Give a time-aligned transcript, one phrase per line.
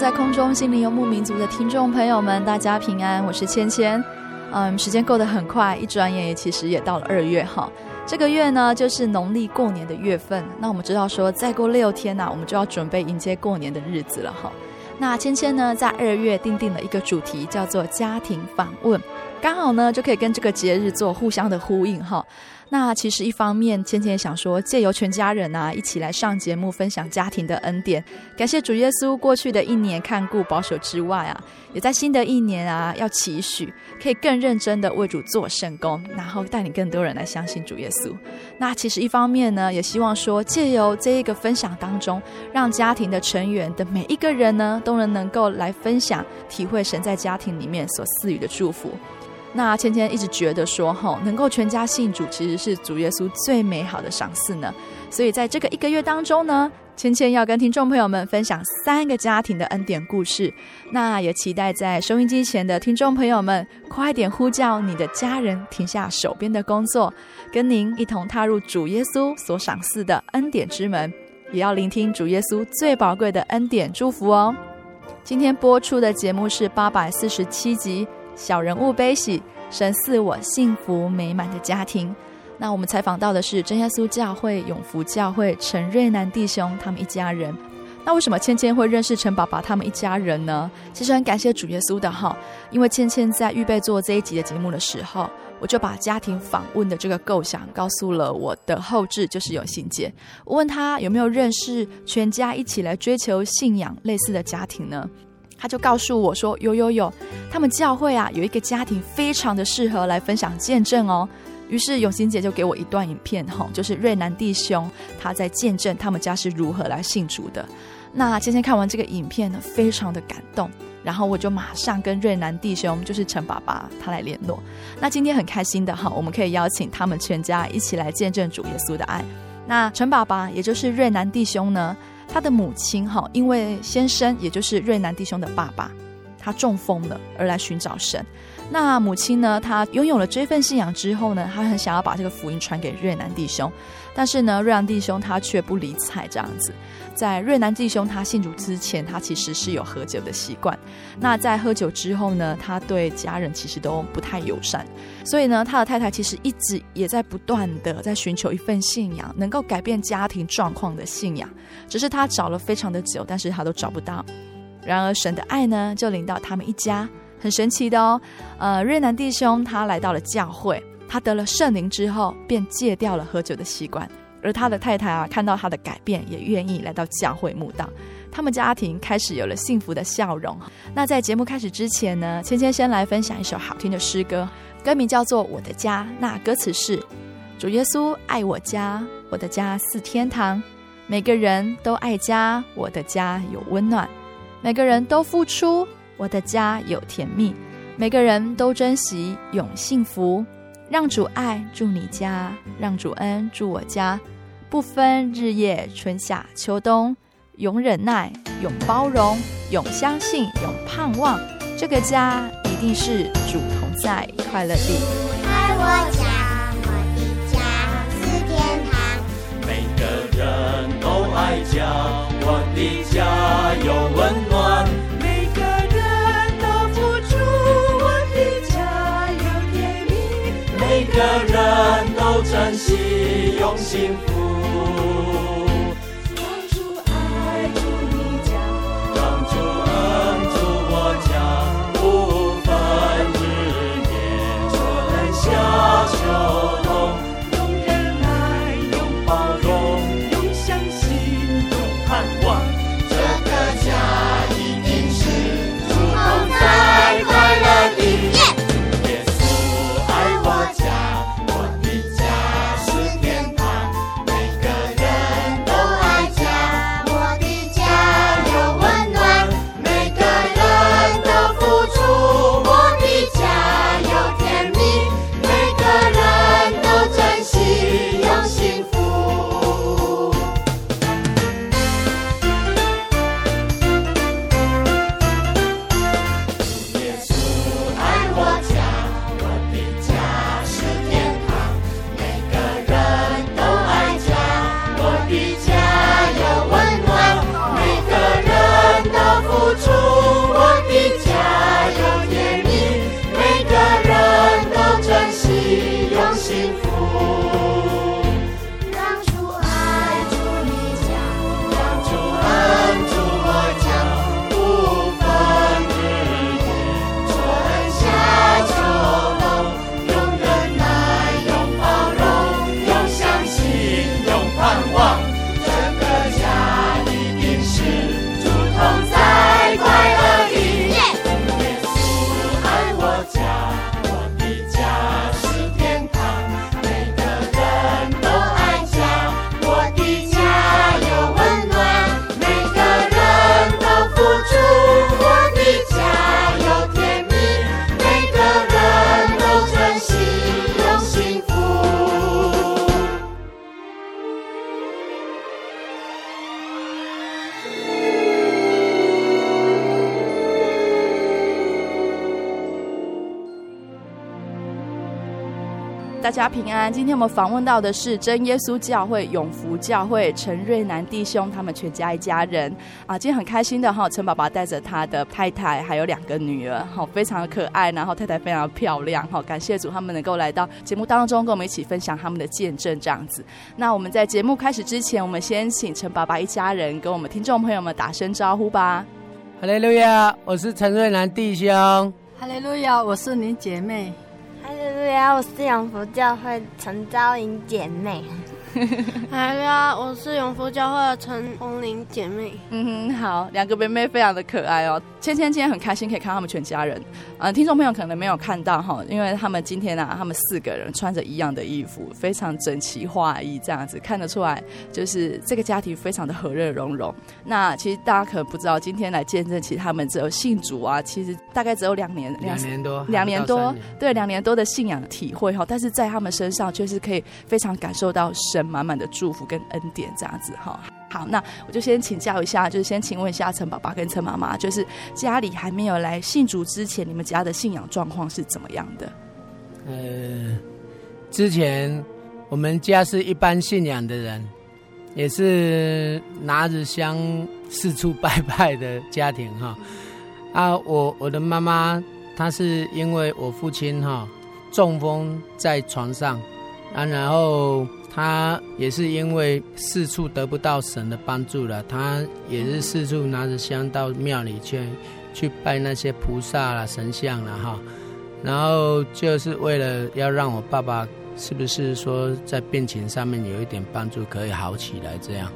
[0.00, 4.02] 在空中心灵游牧民族的听众朋友们，大家平安，我是芊芊。
[4.50, 7.70] 嗯，时间过得很快，一转眼也其实也到了二月哈。
[8.06, 10.42] 这个月呢，就是农历过年的月份。
[10.58, 14.50] 那我们知道说，再过六天呢、我们就要准备迎接过年的日子了哈。
[14.96, 18.98] 那芊芊呢，在二月定定了一个主题，叫做家庭访问，
[19.40, 22.24] 刚好呢就可以跟这个节日做互相的呼应哈。
[22.72, 28.04] 那其实一方面，芊芊也想说，借由全家人啊一起来上节目，分享家庭的恩典，
[28.36, 31.40] 感谢主耶稣过去的一年看顾保守之外啊，
[31.72, 38.14] 也在新的一年啊要期许，可以更认真的为主做圣工，然后带领更多人来相信主耶稣。
[38.58, 48.92] 那其实一方面呢，也希望说借由这一个分享当中，让家庭的成员的每一个人呢，都能能够来分享、体会神在家庭里面所赐予的祝福。
[49.52, 54.72] 那芊芊一直觉得说，吼，能够全家信主，其实是主耶稣最美好的赏赐呢。
[55.10, 60.54] 所以在这个一个月当中呢，芊芊要跟听众朋友们分享三个家庭的恩典故事。
[60.92, 67.12] 那也期待在收音机前的听众朋友们，快点呼叫你的家人停下手边的工作，
[67.52, 71.12] 跟您一同踏入主耶稣所赏赐的恩典之门，
[71.50, 74.54] 也要聆听主耶稣最宝贵的恩典祝福哦。
[75.24, 78.06] 今天播出的节目是八百四十七集。
[78.34, 82.14] 小人物悲喜，神赐我幸福美满的家庭。
[82.58, 87.56] 那我们采访到的是真耶稣教会永福教会陈瑞南弟兄他们一家人。
[88.04, 90.70] 那为什么芊芊会认识陈爸爸他们一家人呢？
[90.92, 92.36] 其实很感谢主耶稣的哈，
[92.70, 100.12] 因为芊芊在预备做这一集的节目的时候，我就把家庭访问的这个构想告诉了我的后置，就是永信姐。
[100.46, 105.08] 我问他有没有认识全家一起来追求信仰类似的家庭呢？
[105.60, 107.12] 他就告诉我说：“有有有，
[107.50, 111.28] 他们教会啊有一个家庭非常的适合来分享见证哦。”
[111.68, 117.64] 于是永欣姐就给我一段影片，吼，就是瑞南弟兄他在见证他们家是如何来信主的。
[118.12, 120.68] 那芊芊看完这个影片呢，非常的感动，
[121.04, 124.60] 然后我就马上跟瑞南弟兄，就是陈爸爸他来联络。
[125.00, 129.24] 那今天很开心的哈，我们可以邀请他们全家一起来见证主耶稣的爱。
[129.68, 131.96] 那陈爸爸也就是瑞南弟兄呢，
[132.32, 135.90] 他的母亲哈，因为先生也就是瑞南弟兄的爸爸，
[136.38, 138.24] 他中风了，而来寻找神。
[138.70, 143.70] 那母亲呢，她拥有了这份信仰之后呢，她很想要把这个福音传给瑞南弟兄，
[144.14, 146.72] 但是呢，瑞南弟兄他却不理睬这样子。
[147.14, 150.78] 在瑞南弟兄他信主之前，他其实是有喝酒的习惯。
[151.18, 154.86] 那在喝酒之后呢，他对家人其实都不太友善。
[155.24, 161.48] 所以呢，他的太太其实一直也在不断的在寻求一份信仰，能够改变家庭状况的信仰。
[161.88, 164.24] 只是他找了非常的久，但是他都找不到。
[164.82, 167.08] 然而神的爱呢，就临到他们一家。
[167.38, 168.20] 很神奇的哦，
[168.58, 174.08] 呃，瑞南弟兄他来到了教会，他得了圣灵之后，便戒掉了喝酒的习惯。
[174.42, 177.90] 而他的太太啊，看到他的改变，也愿意来到教会慕道，
[178.30, 180.56] 他们家庭开始有了幸福的笑容。
[180.94, 184.48] 那在节目开始之前呢，芊芊先来分享一首好听的诗歌，
[184.84, 186.04] 歌名叫做《我的家》。
[186.20, 187.02] 那歌词是：
[187.58, 190.62] 主耶稣爱我家，我的家似天堂，
[191.08, 194.08] 每个人都爱家，我的家有温暖，
[194.62, 195.86] 每个人都付出。
[196.16, 197.54] 我的家有甜蜜，
[197.96, 200.44] 每个人都珍惜永幸福。
[200.90, 204.18] 让主爱住你家，让主恩住我家，
[204.68, 207.16] 不分日夜春夏秋冬，
[207.58, 209.38] 永忍耐，永包容，
[209.70, 211.38] 永相信，永盼望。
[211.78, 214.98] 这个家一定是主同在快乐地。
[215.46, 216.26] 爱我家，
[216.82, 217.18] 我的
[217.52, 217.56] 家
[218.10, 218.92] 是天堂。
[219.62, 220.02] 每个
[220.36, 221.06] 人都
[221.36, 221.78] 爱家，
[222.40, 223.14] 我的家
[223.86, 224.18] 有温
[224.50, 225.09] 暖。
[231.12, 231.22] 每个
[231.52, 234.99] 人都珍惜，用幸福。
[366.30, 366.92] 大家平安。
[366.92, 372.72] 今天我们访问到的是真耶稣教会永福教会陈瑞南弟兄，他们全家一家人
[373.04, 383.44] 啊，今天很开心的哈，陈爸爸带着他的太太还有两个女儿，好，非常的可爱，然后太太非常的漂亮，好，感谢主，他们能够来到节目当中，跟我们一起分享他们的见证，这样子。
[383.74, 389.04] 那我们在节目开始之前，我们先请陈爸爸一家人跟我们听众朋友们打声招呼吧。
[389.60, 391.68] 哈利路亚，我是陈瑞南弟兄。
[392.38, 394.12] 哈利路亚，我是您姐妹。
[394.80, 398.24] 对呀，我是永福教会陈昭颖姐妹。
[399.30, 402.52] 哎呀，我是永福教会的陈红玲姐妹。
[402.70, 405.00] 嗯哼，好，两个妹妹非常的可爱哦。
[405.20, 406.96] 芊芊今天很开心可以看到他们全家人。
[407.36, 414.62] 啊、呃，听众朋友可能没有看到哈，因为他们今天啊，他们四个人穿着一样的衣服，非常整齐划一，这样子看得出来，
[414.92, 417.12] 就是这个家庭非常的和乐融融。
[417.44, 428.59] 那其实大家可能不知道，今天来见证，其实他们只有信主啊，其实大概只有两年，两年多，两年多，年对，两年多的信仰体会哈，但是在他们身上却是可以非常感受到神。
[428.64, 430.80] 满满的祝福跟恩典，这样子哈。
[431.10, 439.12] 好，那我就先请教一下，就是先请问一下陈爸爸跟陈妈妈，就是家里还没有来信主之前，你们家的信仰状况是怎么样的？
[439.86, 440.56] 呃，
[441.30, 442.04] 之前
[442.48, 444.48] 我们家是一般信仰的人，
[445.16, 447.18] 也是拿着香
[447.68, 449.76] 四处拜拜的家庭哈。
[450.52, 452.00] 啊，我我的妈妈
[452.36, 454.28] 她是因为我父亲哈
[454.70, 456.40] 中风在床上。
[456.92, 464.82] 啊，然后他也是因为四处得不到神的帮助了，他也是四处拿着香到庙里去，
[465.32, 467.78] 去拜那些菩萨啦、神像了哈，
[468.42, 475.50] 然后就是为了要让我爸爸是不是说在病情上面有一点帮助，可以好起来这样，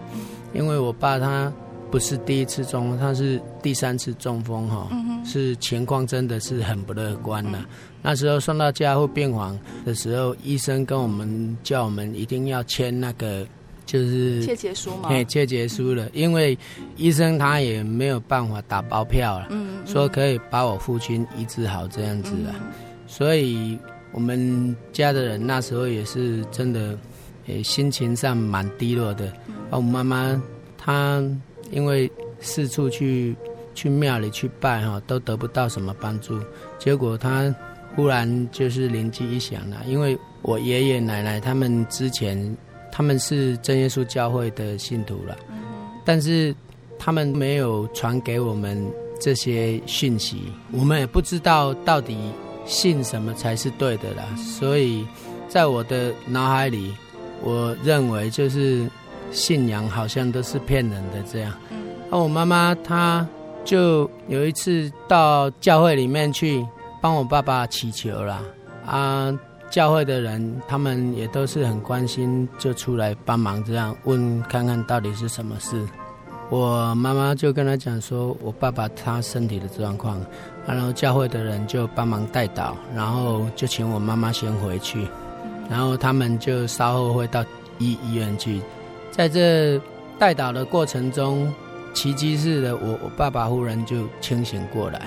[0.52, 1.52] 因为我爸他
[1.94, 4.88] 不是第一次中，他是第三次中风哈，
[5.24, 7.64] 是情况真的是很不乐观的。
[8.02, 13.46] 那时候送到加护病房的时候，医生跟我们叫我们一定要签那个，
[13.86, 15.08] 就是切结书嘛。
[15.08, 16.58] 对，切结书了，因为
[16.96, 22.52] 医生他也没有办法打包票了，嗯，说可以把我父亲医治好这样子了。
[22.58, 22.72] 嗯、
[23.06, 23.78] 所以
[24.10, 26.98] 我们家的人那时候也是真的，
[27.46, 29.32] 诶，心情上蛮低落的。
[29.70, 30.42] 我妈妈
[30.76, 31.22] 她
[31.70, 33.34] 因为四处去
[33.74, 36.38] 去庙里去拜哈，都得不到什么帮助。
[36.78, 37.54] 结果他
[37.94, 42.56] 忽然就是灵机一响了，因为我爷爷奶奶他们之前
[42.92, 45.36] 他们是真耶稣教会的信徒了，
[46.04, 46.54] 但是
[46.98, 48.84] 他们没有传给我们
[49.20, 50.42] 这些讯息，
[50.72, 52.16] 我们也不知道到底
[52.66, 54.24] 信什么才是对的啦。
[54.36, 55.06] 所以
[55.48, 56.92] 在我的脑海里，
[57.42, 58.88] 我认为就是
[59.34, 61.52] 信仰好像都是骗人的这样。
[62.10, 63.26] 那我妈妈她
[63.64, 66.64] 就有一次到教会里面去
[67.02, 68.40] 帮我爸爸祈求啦，
[68.86, 69.38] 啊，
[69.70, 75.84] 教会的人他们也都是很关心，就出来帮忙这样问看看到底是什么事。
[76.50, 80.20] 我妈妈就跟他讲说，我爸爸他身体的状况，
[80.66, 85.08] 然后教会的人就帮忙代祷，然后就请我妈妈先回去，
[85.70, 87.42] 然后他们就稍后会到
[87.78, 88.60] 医医院去，
[89.14, 89.80] 在这
[90.18, 91.52] 代祷的过程中。
[91.96, 95.00] 奇迹似的，我我爸爸忽然就清醒过来，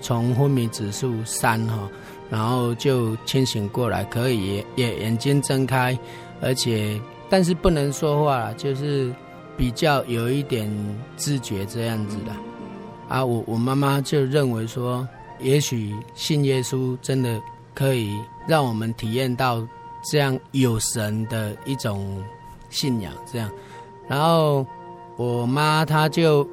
[0.00, 1.86] 从昏迷指数三哈，
[2.30, 5.96] 然后就清醒过来，可以也眼睛睁开，
[6.40, 9.14] 而且但是不能说话了，就是
[9.58, 10.66] 比较有一点
[11.18, 12.32] 知觉这样子的。
[13.10, 15.06] 啊，我我妈妈就认为说，
[15.38, 17.38] 也许信耶稣真的
[17.74, 18.18] 可以
[18.48, 19.62] 让我们体验到
[20.10, 22.24] 这样有神的一种
[22.72, 23.48] 信仰，这样，
[24.08, 24.66] 然后。
[25.18, 26.44] 我妈她就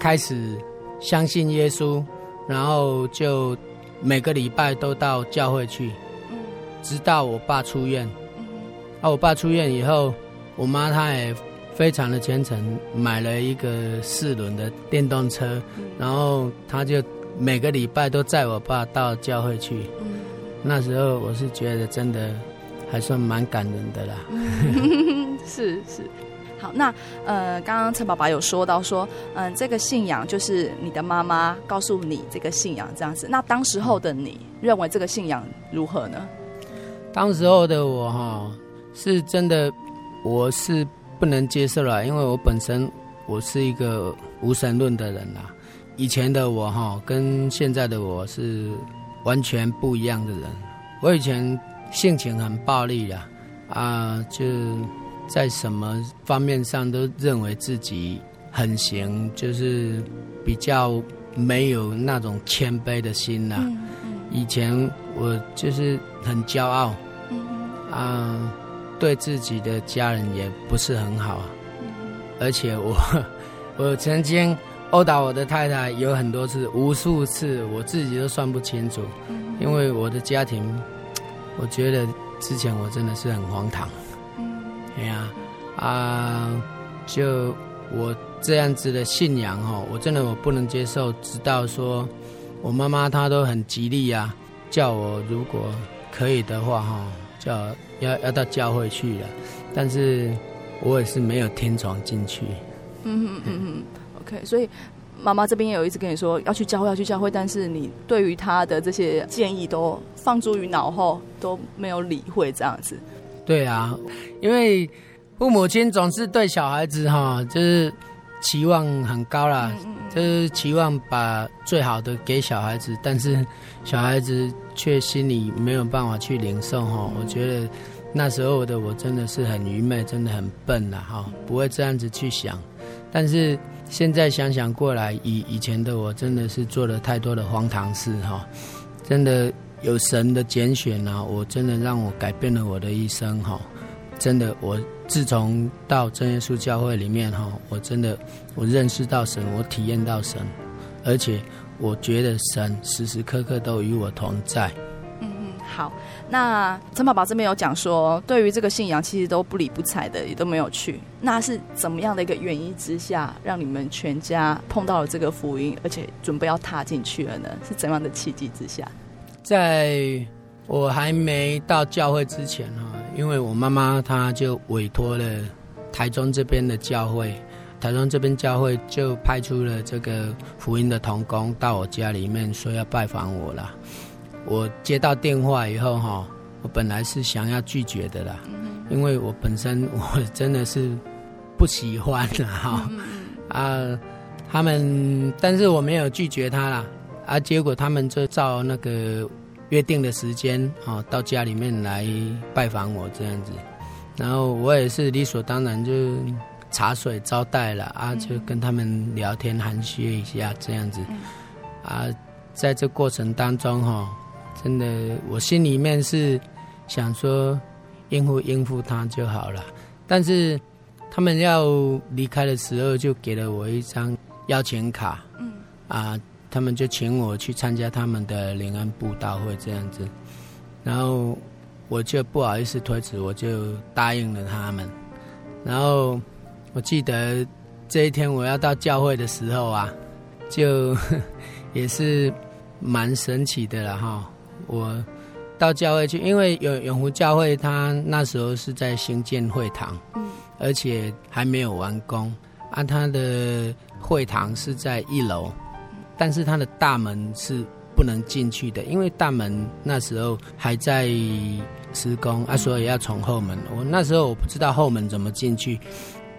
[0.00, 0.56] 开始
[0.98, 2.02] 相信耶稣，
[2.48, 3.54] 然后就
[4.00, 5.92] 每个礼拜都到教会去，
[6.82, 8.08] 直到我爸出院。
[9.02, 10.14] 啊，我爸出院以后，
[10.56, 11.32] 我妈她也
[11.74, 15.62] 非常的虔诚，买了一个四轮的电动车，
[15.98, 17.02] 然后她就
[17.38, 19.82] 每个礼拜都载我爸到教会去。
[20.62, 22.34] 那时候我是觉得真的
[22.90, 24.14] 还算蛮感人的啦。
[25.46, 26.02] 是是。
[26.58, 26.92] 好，那
[27.26, 33.28] 呃，刚刚陈爸爸有说到说，嗯、呃，这个信仰就是你的妈妈告诉你这个信仰这样子。
[33.28, 36.26] 那当时候的你认为这个信仰如何呢？
[37.12, 38.50] 当时候的我哈，
[38.94, 39.70] 是真的，
[40.24, 40.86] 我是
[41.20, 42.90] 不能接受了，因为我本身
[43.26, 45.52] 我是一个无神论的人啦。
[45.96, 48.70] 以前的我哈，跟现在的我是
[49.24, 50.44] 完全不一样的人。
[51.02, 51.60] 我以前
[51.90, 53.20] 性情很暴力的
[53.68, 54.42] 啊，就。
[55.28, 60.02] 在什么方面上都认为自己很行，就是
[60.44, 61.02] 比较
[61.34, 63.62] 没有那种谦卑的心呐、啊。
[63.62, 66.94] 嗯嗯、以前我就是很骄傲，
[67.90, 68.52] 啊，
[68.98, 71.40] 对自己的家人也不是很好，
[71.80, 71.88] 嗯、
[72.40, 72.96] 而且我
[73.76, 74.56] 我曾经
[74.90, 79.02] 殴打我的太太有很多次，无数次，我自己都算不清楚。
[79.28, 80.62] 嗯、因为我的家庭，
[81.58, 82.06] 我觉得
[82.40, 83.88] 之前我真的是很荒唐。
[84.98, 85.28] 哎呀，
[85.76, 86.62] 啊，
[87.06, 87.54] 就
[87.94, 91.12] 我这样子的信仰哦，我真的我不能接受。
[91.22, 92.08] 直到说，
[92.62, 94.34] 我妈妈她都很极力啊，
[94.70, 95.66] 叫我如果
[96.10, 97.06] 可以的话哈，
[97.38, 97.68] 叫
[98.00, 99.26] 要要到教会去了，
[99.74, 100.34] 但是
[100.82, 102.44] 我也是没有听从进去。
[103.04, 103.82] 嗯嗯嗯嗯
[104.20, 104.68] ，OK，所以
[105.20, 112.98] 妈妈这边也有一直跟你说要去教会，要去教会，但是你对于她的这些建议都放诸于脑后，都没有理会这样子。
[113.46, 113.96] 对啊，
[114.42, 114.90] 因为
[115.38, 117.92] 父母亲总是对小孩子哈，就是
[118.40, 119.72] 期望很高啦，
[120.12, 123.46] 就是期望把最好的给小孩子，但是
[123.84, 127.08] 小孩子却心里没有办法去领受哈。
[127.18, 127.68] 我觉得
[128.12, 132.60] 那时候的我真的是很愚昧，真的很笨呐哈，不会这样子去想。
[133.12, 133.56] 但是
[133.88, 138.44] 现在想想过来，以以前的我真的是做了太多的荒唐事哈，
[139.08, 139.52] 真的。
[139.86, 143.60] 有神的拣选啊，我真的让我改变了我的一生哈！
[144.18, 144.76] 真的，我
[145.06, 148.18] 自从到真耶稣教会里面哈，我真的
[148.56, 150.42] 我认识到神，我体验到神，
[151.04, 151.40] 而且
[151.78, 154.72] 我觉得神时时刻刻都与我同在。
[155.20, 155.92] 嗯嗯，好，
[156.28, 160.98] 那陈宝宝这边有讲说，对于这个信仰其实都不理不睬的，也都没有去。
[161.20, 167.48] 那是怎么样的一个原因之下，让你们全家碰到了这个福音，而且准备要踏进去了呢？
[167.68, 168.90] 是怎样的契机之下？
[169.46, 170.26] 在
[170.66, 175.24] 我还没到教会之前哈，因为我妈妈她就委托了
[175.92, 177.32] 台中这边的教会，
[177.80, 183.72] 台中这边教会就派出了这个福音的童工到我家里面说要拜访我了。
[184.46, 186.26] 我接到电话以后哈，
[186.62, 188.34] 我本来是想要拒绝的啦，
[188.90, 190.90] 因为我本身我真的是
[191.56, 192.90] 不喜欢的哈
[193.50, 193.96] 啊，
[194.50, 196.84] 他们但是我没有拒绝他啦。
[197.26, 199.28] 啊，结果他们就照那个
[199.70, 202.06] 约定的时间啊，到家里面来
[202.54, 203.50] 拜访我这样子，
[204.16, 205.92] 然后我也是理所当然就
[206.70, 211.00] 茶水招待了啊，就跟他们聊天寒暄一下这样子。
[211.82, 212.06] 啊，
[212.54, 214.08] 在这过程当中哈，
[214.62, 214.86] 真的
[215.28, 216.40] 我心里面是
[216.86, 217.60] 想说
[218.10, 219.64] 应付应付他就好了，
[220.06, 220.60] 但是
[221.10, 221.66] 他们要
[222.10, 224.16] 离开的时候就给了我一张
[224.46, 225.24] 邀请卡。
[225.40, 225.52] 嗯。
[225.88, 226.18] 啊，
[226.56, 230.08] 他们就请我去参加他们的灵安布道会这样子，
[230.82, 231.36] 然后
[231.90, 234.90] 我就不好意思推辞，我就答应了他们。
[235.62, 236.18] 然后
[236.72, 237.46] 我记得
[237.90, 239.92] 这一天我要到教会的时候啊，
[240.48, 240.96] 就
[241.74, 242.32] 也是
[242.80, 244.26] 蛮神奇的了哈。
[244.66, 245.04] 我
[245.58, 250.26] 到教会去，因为永永福教会他那时候是在新建会堂，嗯，
[250.58, 252.34] 而且还没有完工，
[252.70, 255.52] 啊，他的会堂是在一楼。
[256.16, 261.08] 但是它的大门是不能进去的，因为大门那时候还在
[261.92, 263.58] 施工啊，所以要从后门。
[263.76, 265.80] 我那时候我不知道后门怎么进去，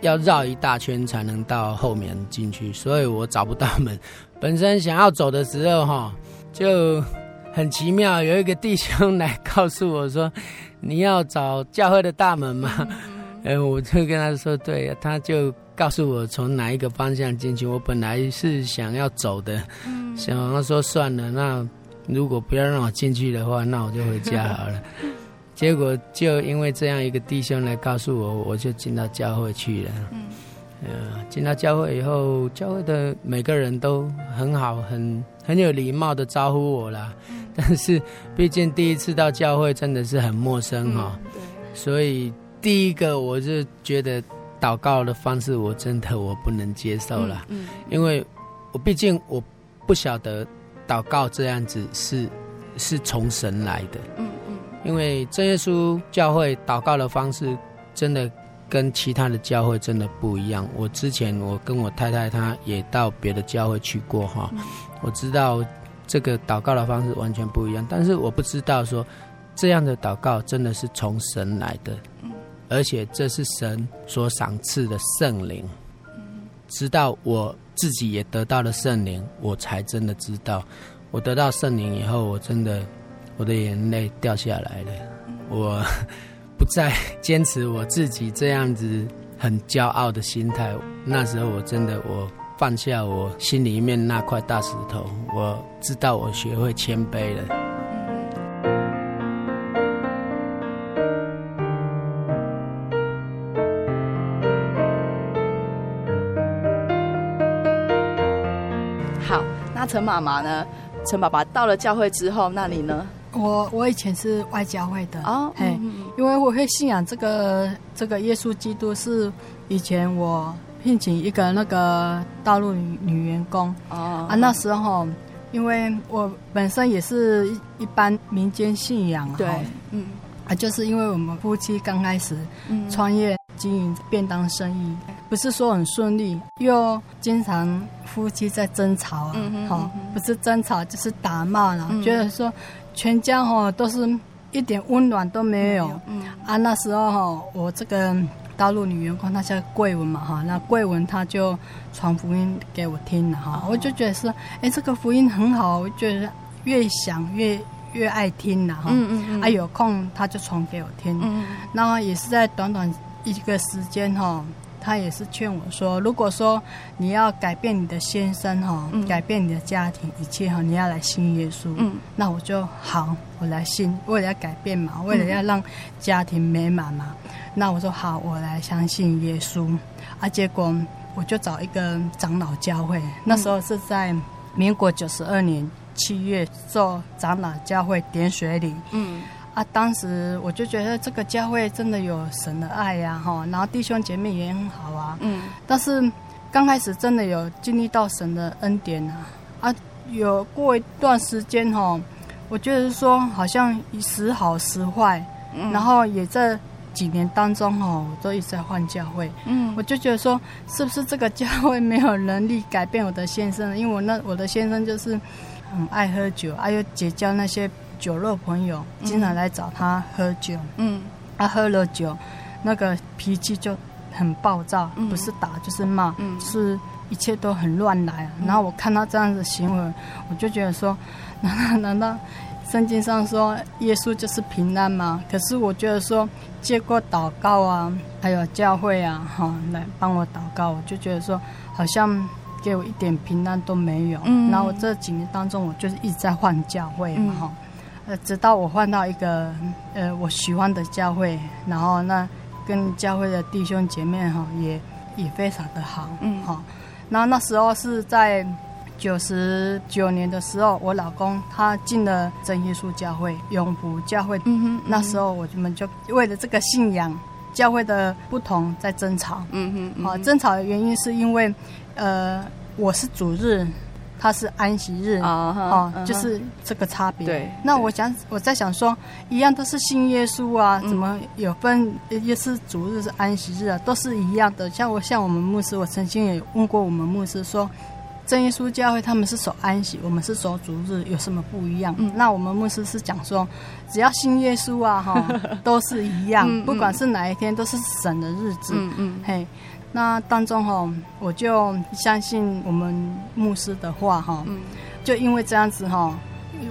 [0.01, 3.99] 要绕一大圈才能到后面进去，所以我找不到门。
[4.39, 6.13] 本身想要走的时候哈，
[6.53, 7.03] 就
[7.51, 10.31] 很奇妙，有一个弟兄来告诉我说
[10.79, 12.87] ：“你要找教会的大门吗？”
[13.43, 15.53] 嗯， 我就跟他说：“对。”他就。
[15.77, 17.67] 告诉我从哪一个方向进去？
[17.67, 21.65] 我本来是想要走的，嗯、想要说算了，那
[22.07, 24.81] 如果不要让我进去的话，那我就回家好了。
[25.53, 29.91] 结果就因为这样一个弟兄来告诉我，我就进到教会去了。
[30.11, 30.23] 嗯，
[30.83, 37.13] 呃，进到教会以后，教会的每个人都很好，很很有礼貌的招呼我啦。
[37.29, 38.01] 嗯、但是
[38.35, 41.19] 毕竟第一次到教会，真的是很陌生哈、哦。
[41.31, 41.75] 对、嗯。
[41.75, 44.23] 所以第一个我就觉得。
[44.59, 47.45] 祷告的方式，我真的我不能接受了，
[47.89, 48.25] 因为
[48.71, 49.41] 我毕竟我
[49.85, 50.45] 不晓得
[50.87, 52.27] 祷告这样子是
[52.77, 57.57] 是从神来的，嗯嗯，因为真耶稣教会祷告的方式
[57.93, 58.29] 真的
[58.69, 60.67] 跟其他的教会真的不一样。
[60.75, 64.51] 我之前我跟我太太她也到别的教会去过哈，
[65.01, 65.63] 我知道
[66.05, 69.05] 这个祷告的方式完全不一样，但是我不知道说
[69.55, 71.97] 这样的祷告真的是从神来的。
[72.69, 75.67] 而且这是神所赏赐的圣灵，
[76.67, 80.63] 直到我自己也得到了圣灵，我才真的知道，
[81.11, 82.85] 我得到圣灵以后，我真的
[83.37, 84.91] 我的眼泪掉下来了，
[85.49, 85.81] 我
[86.57, 90.75] 不再坚持我自己这样子很骄傲的心态。
[91.05, 97.66] 那时候我真的我放下我心里面那块大石头，我知道我学会谦卑了。
[109.87, 110.65] 陈妈妈呢？
[111.05, 113.07] 陈爸爸到了教会之后，那你呢？
[113.33, 115.79] 我我以前是外教会的哦，嘿，
[116.17, 119.31] 因为我会信仰这个这个耶稣基督，是
[119.67, 123.73] 以前我聘请一个那个大陆女女员工。
[123.89, 124.25] 哦。
[124.29, 125.07] 啊，那时候
[125.51, 129.47] 因为我本身也是一一般民间信仰，对，
[129.91, 130.05] 嗯。
[130.47, 132.35] 啊，就是因为我们夫妻刚开始
[132.89, 134.95] 创业经营便当生意。
[135.29, 139.35] 不是说很顺利，又经常夫妻在争吵啊，
[139.67, 142.51] 好，不是争吵就是打骂了，觉得说
[142.93, 144.17] 全家哈都是
[144.51, 145.99] 一点温暖都没有。
[146.07, 148.15] 嗯啊，那时候哈，我这个
[148.55, 151.57] 大陆女员工她叫桂文嘛哈，那桂文她就
[151.93, 156.29] 传福音给我听了哈，我就觉得说，哎，这个福音很好，我觉得
[156.63, 157.59] 越想越
[157.91, 158.89] 越爱听了哈。
[158.91, 161.19] 嗯嗯啊，有空她就传给我听。
[161.21, 161.43] 嗯。
[161.73, 162.91] 然后也是在短短
[163.31, 164.43] 一个时间哈。
[164.79, 166.61] 他也是劝我说：“如果说
[166.95, 171.73] 你要改变你的先生哈，嗯、改变你的家庭一切哈，你要来信耶稣。
[171.75, 175.61] 嗯，那我就好，我来信，为了要改变嘛，为了要让
[175.99, 177.13] 家庭美满嘛。
[177.25, 179.77] 嗯、那我说好，我来相信耶稣。
[180.21, 180.73] 啊，结果
[181.15, 184.15] 我就找一个长老教会，嗯、那时候是在
[184.55, 188.73] 民国九十二年七月做长老教会点水礼。
[188.91, 189.21] 嗯。”
[189.57, 196.11] 啊，当时我就觉得这个教会真的有神的爱呀，哈，然后弟兄姐妹也很好啊，嗯，但是
[196.51, 199.25] 刚开始真的有经历到神的恩典啊，
[199.61, 199.75] 啊，
[200.11, 201.99] 有过一段时间哈，
[202.49, 206.55] 我觉得说好像时好时坏，嗯，然后也在
[206.93, 215.19] 几年当中哈，我都一直在换教会，嗯，我就觉得说是不是这个教会没有能力改变我的先生，因为我那我的先生就是
[215.71, 217.67] 很爱喝酒，还有结交那些。
[217.99, 221.01] 酒肉朋友经常来找他喝酒，嗯，
[221.37, 222.17] 他喝了酒，
[222.63, 223.75] 那个脾气就
[224.11, 226.79] 很暴躁，嗯、不是打就是骂，嗯，是
[227.09, 228.31] 一切都很乱来啊。
[228.45, 229.93] 然后我看他这样子行为，
[230.29, 230.97] 我就觉得说，
[231.41, 232.17] 难道难道
[232.69, 235.23] 圣经上说耶稣就是平安吗？
[235.31, 236.27] 可是我觉得说，
[236.61, 241.39] 借过祷告啊，还有教会啊，哈，来帮我祷告，我就觉得说，
[241.73, 242.27] 好像
[242.61, 244.19] 给我一点平安都没有。
[244.25, 244.51] 嗯。
[244.51, 247.51] 然后我这几年当中，我就是一直在换教会嘛，哈。
[248.07, 249.53] 呃，直到我换到一个
[249.93, 252.27] 呃我喜欢的教会，然后那
[252.65, 254.79] 跟教会的弟兄姐妹哈也
[255.17, 256.63] 也非常的好，嗯，好。
[257.09, 258.47] 然后那时候是在
[258.97, 267.13] 九十九年的时候，我老公他进了真耶稣教会永福教会，嗯哼，那时候我们就为了这个信仰
[267.53, 271.53] 教会的不同在争吵，嗯哼，好，争吵的原因是因为
[271.95, 272.41] 呃
[272.77, 273.67] 我是主日。
[274.19, 277.25] 他是安息日啊，哦，就是这个差别。
[277.27, 278.95] 对，那我想我在想说，
[279.29, 281.93] 一样都是信耶稣啊，怎么有分？
[282.09, 284.69] 也是主日是安息日啊，都是一样的。
[284.69, 287.69] 像我像我们牧师，我曾经也问过我们牧师说，
[288.25, 291.93] 正耶稣教会他们是守安息，我们是守主日，有什么不一样？
[291.97, 293.47] 嗯，那我们牧师是讲说，
[293.91, 295.25] 只要信耶稣啊，哈，
[295.63, 298.73] 都是一样，不管是哪一天，都是神的日子。
[298.75, 299.47] 嗯嗯，嘿。
[299.91, 300.87] 那当中哈，
[301.19, 302.93] 我就相信我们
[303.33, 304.45] 牧师的话哈，
[305.03, 306.13] 就因为这样子哈，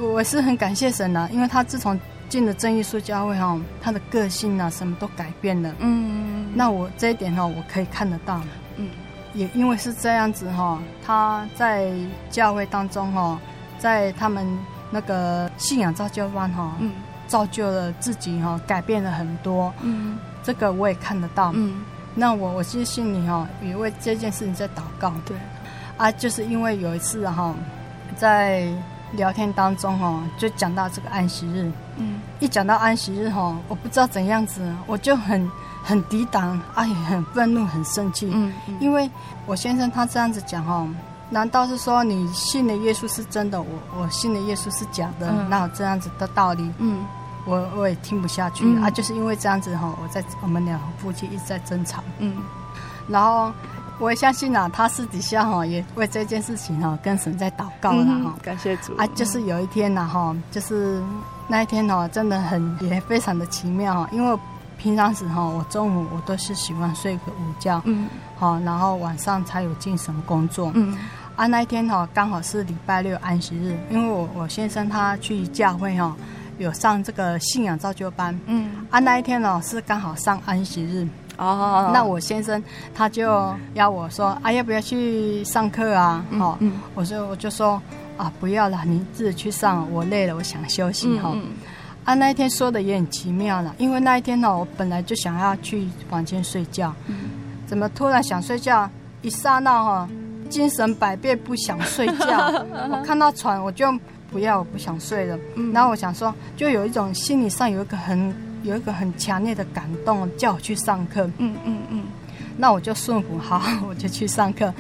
[0.01, 1.99] 我是很感谢神的，因为他自从
[2.29, 5.75] 进了真耶稣教会哈，他的个性啊什么都改变了。
[5.79, 8.41] 嗯，那我这一点哈，我可以看得到。
[8.77, 8.89] 嗯，
[9.33, 11.91] 也因为是这样子哈，他在
[12.31, 13.41] 教会当中哈，
[13.79, 14.47] 在他们
[14.91, 16.93] 那个信仰造就班哈，嗯，
[17.27, 19.73] 造就了自己哈，改变了很多。
[19.81, 21.51] 嗯，这个我也看得到。
[21.55, 21.81] 嗯。
[22.19, 25.37] 那我我其实心里哈也为这件事情在祷告，对，
[25.99, 27.55] 啊，就是因为有一次哈，
[28.17, 28.67] 在
[29.13, 35.47] 聊天当中哦，就讲到这个安息日，嗯，一讲到安息日哈，我不知道怎样子，我就很
[35.85, 39.11] 很抵挡，啊，也很愤怒，很生气，嗯，嗯，因为
[39.45, 40.89] 我先生他这样子讲哈，
[41.29, 47.05] 难道是说你信的耶稣是真的，我我信的耶稣是假的，嗯，那有这样子的道理，嗯。
[47.47, 52.35] 我我也听不下去、嗯、啊，就是因为这样子哈，我在我们两夫妻一直在争吵，嗯，
[53.09, 53.53] 然后
[54.01, 58.95] 我也相信啊，他私底下哈也为这件事情哈跟神在祷告了哈、嗯，感谢主。
[58.97, 61.01] 啊，就是有一天呐哈，就是
[61.47, 64.39] 那一天哈，真的很也非常的奇妙哈，因为
[64.77, 70.99] 平常时哈，我中午我都是喜欢睡个午觉，嗯，好，然后晚上才有精神工作，嗯，
[71.37, 76.13] 啊那一天哈刚好是礼拜六安息日，因为我我先生他去教会哈。
[76.59, 82.63] 有上这个信仰造就班，嗯，啊，那一天哦是刚好上安息日，哦，那我先生
[82.95, 86.25] 他就邀我说，啊，要不要去上课啊？
[86.33, 87.81] 哦，嗯，我说我就说
[88.17, 91.37] 啊，不要了，你自己去上，我累了，我想休息哈。
[92.05, 96.91] 啊，那一天说的也很奇妙了，因为那一天呢，我本来就想要去房间睡觉，
[97.67, 98.89] 怎么突然想睡觉，
[99.21, 100.09] 一刹那哈，
[100.49, 103.93] 精神百变，不想睡觉，我看到床我就。
[104.31, 105.39] 不要，我不想睡了。
[105.55, 111.25] 嗯，然后我想说，就有一种心理上有一个很有一个很强烈的感动，叫我去上课。
[111.39, 112.05] 嗯嗯嗯，
[112.57, 114.73] 那我就顺服，好， 我就去上课。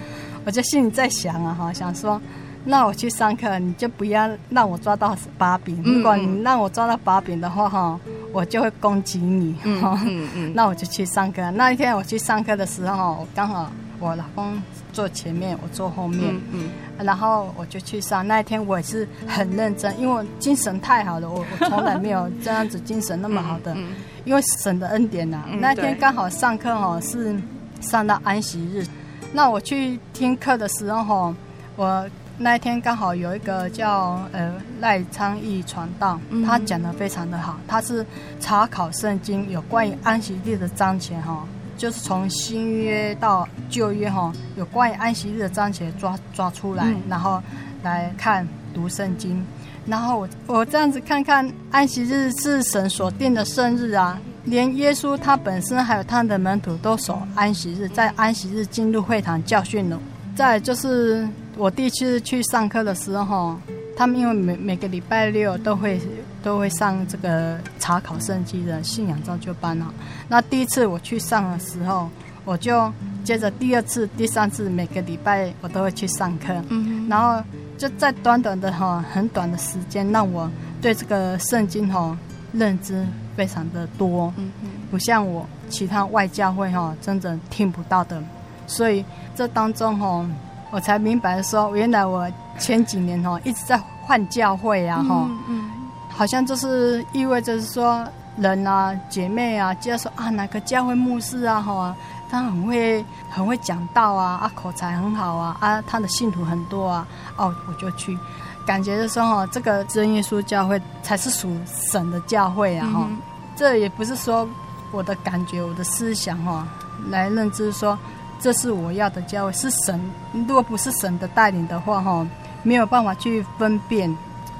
[0.44, 2.20] 我就心里在想啊，哈，想说，
[2.64, 5.82] 那我去上课，你就不要让我抓到把柄。
[5.82, 7.98] 如果你让我抓到把柄的话，哈，
[8.32, 9.56] 我就会攻击你。
[9.64, 11.50] 嗯嗯嗯，那我就去上课。
[11.52, 14.60] 那一天我去上课的时候，刚好我老公
[14.96, 16.34] 坐前面，我坐后面。
[16.52, 16.70] 嗯。
[17.04, 27.36] 然后我就去上，那一天我也是很认真，因为我精神太好了，我我 从来没有这样子精神那么好的，嗯嗯、因为神的恩典呐、那天刚好上课哦，是
[27.82, 28.86] 上到安息日，
[29.34, 31.36] 那我去听课的时候哈，
[31.76, 38.06] 我那一天刚好有一个叫呃赖昌义传道，他讲的非常的好，他是
[38.40, 41.46] 查考圣经有关于安息日的章节哈。
[41.76, 47.42] 就是从新约到旧约哈，有关于安息日的章节抓抓出来，嗯、然后
[47.82, 49.44] 来看读圣经，
[49.86, 60.00] 然后我我这样子看看，安息日是神所定的圣日啊，连耶稣他本身还有他的门徒都守安息日，在安息日进入会堂教训了。
[60.34, 63.56] 再就是我第一次去上课的时候，
[63.96, 66.00] 他们因为每每个礼拜六都会。
[66.42, 69.86] 都会上这个查考圣经的信仰造就班哦。
[70.28, 72.08] 那第一次我去上的时候，
[72.44, 72.92] 我就
[73.24, 76.54] 接着第二次、第三次，每个礼拜我都会去上课。
[76.68, 77.08] 嗯哼。
[77.08, 77.42] 然后
[77.76, 80.48] 就在短短的哈很短的时间，让我
[80.80, 82.16] 对这个圣经哈
[82.52, 83.04] 认知
[83.34, 84.32] 非常的多。
[84.36, 84.68] 嗯嗯。
[84.88, 88.22] 不像我其他外教会哈真的听不到的，
[88.68, 89.04] 所以
[89.34, 90.24] 这当中哈
[90.70, 95.26] 我才明白说，原来我前几年哈一直在换教会啊哈。
[95.28, 95.70] 嗯，嗯。
[96.08, 98.02] 好像就是意味着说
[98.38, 101.94] 人啊姐妹啊，就要说啊哪个教会牧师啊哈，
[102.30, 108.18] 他很会很会讲道啊，啊，口才很好啊，啊，他的信徒很多啊，哦，我就去，
[108.64, 111.54] 感觉的时候，这个真耶稣教会才是属
[111.92, 113.18] 神的教会啊，哈、嗯，
[113.54, 114.48] 这也不是说
[114.92, 116.66] 我的感觉，我的思想哈，
[117.10, 117.98] 来认知说
[118.40, 120.00] 这是我要的教会，是神，
[120.32, 122.26] 如果不是神的带领的话，哈，
[122.62, 124.16] 没有办法去分辨，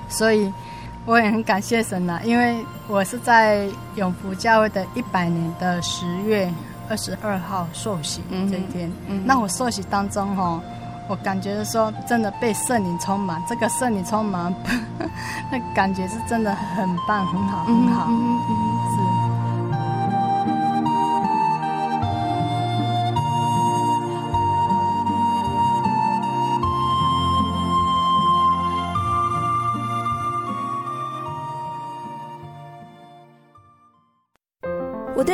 [0.09, 0.53] 所以。
[1.09, 6.53] 我也很感谢神呐，因为我是在永福教会的一百年的十月
[6.91, 8.89] 二十二号受洗这一天。
[9.07, 10.61] 嗯嗯、那我受洗当中哈，
[11.07, 14.53] 我感觉说真的被圣灵充满，这个圣灵充满，
[15.49, 18.07] 那感觉是真的很棒，很好，很好。
[18.09, 18.76] 嗯嗯嗯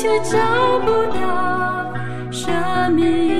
[0.00, 1.92] 却找不到
[2.30, 3.37] 生命。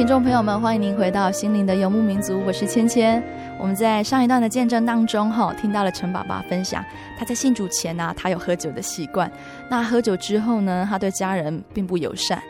[0.00, 3.22] 听众朋友们，欢迎您回到心灵的游牧民族，我是芊芊。
[3.58, 6.82] 我们在上一段的见证当中，哈，听到了陈爸爸分享，
[7.18, 9.30] 他在信主前呢、他有喝酒的习惯。
[9.68, 12.42] 那喝酒之后呢，他对家人并不友善。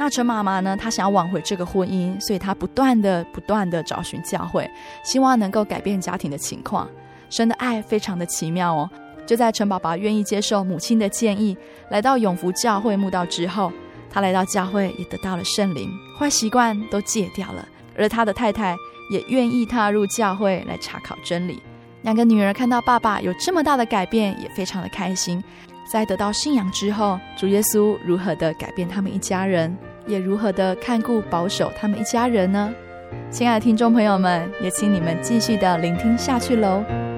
[0.00, 4.68] 那陈妈妈呢，她想要挽回这个婚姻，所以她不断的、不断的找寻教会，
[5.04, 6.88] 希望能够改变家庭的情况。
[7.30, 8.90] 神的爱非常的奇妙哦，
[9.24, 11.56] 就在陈爸爸愿意接受母亲的建议，
[11.88, 13.70] 来到永福教会慕道之后。
[14.10, 17.66] 他来到教会，也得到了圣灵，坏习惯都戒掉了。
[17.96, 18.76] 而他的太太
[19.10, 21.62] 也愿意踏入教会来查考真理。
[22.02, 25.42] 两个女儿看到爸爸有这么大的改变，也非常的开心。
[25.90, 32.72] 在得到信仰之后，主耶稣如何的改变他们一家人，也如何的看顾保守他们一家人呢？
[33.30, 37.15] 亲爱的听众朋友们，也请你们继续的聆听下去喽。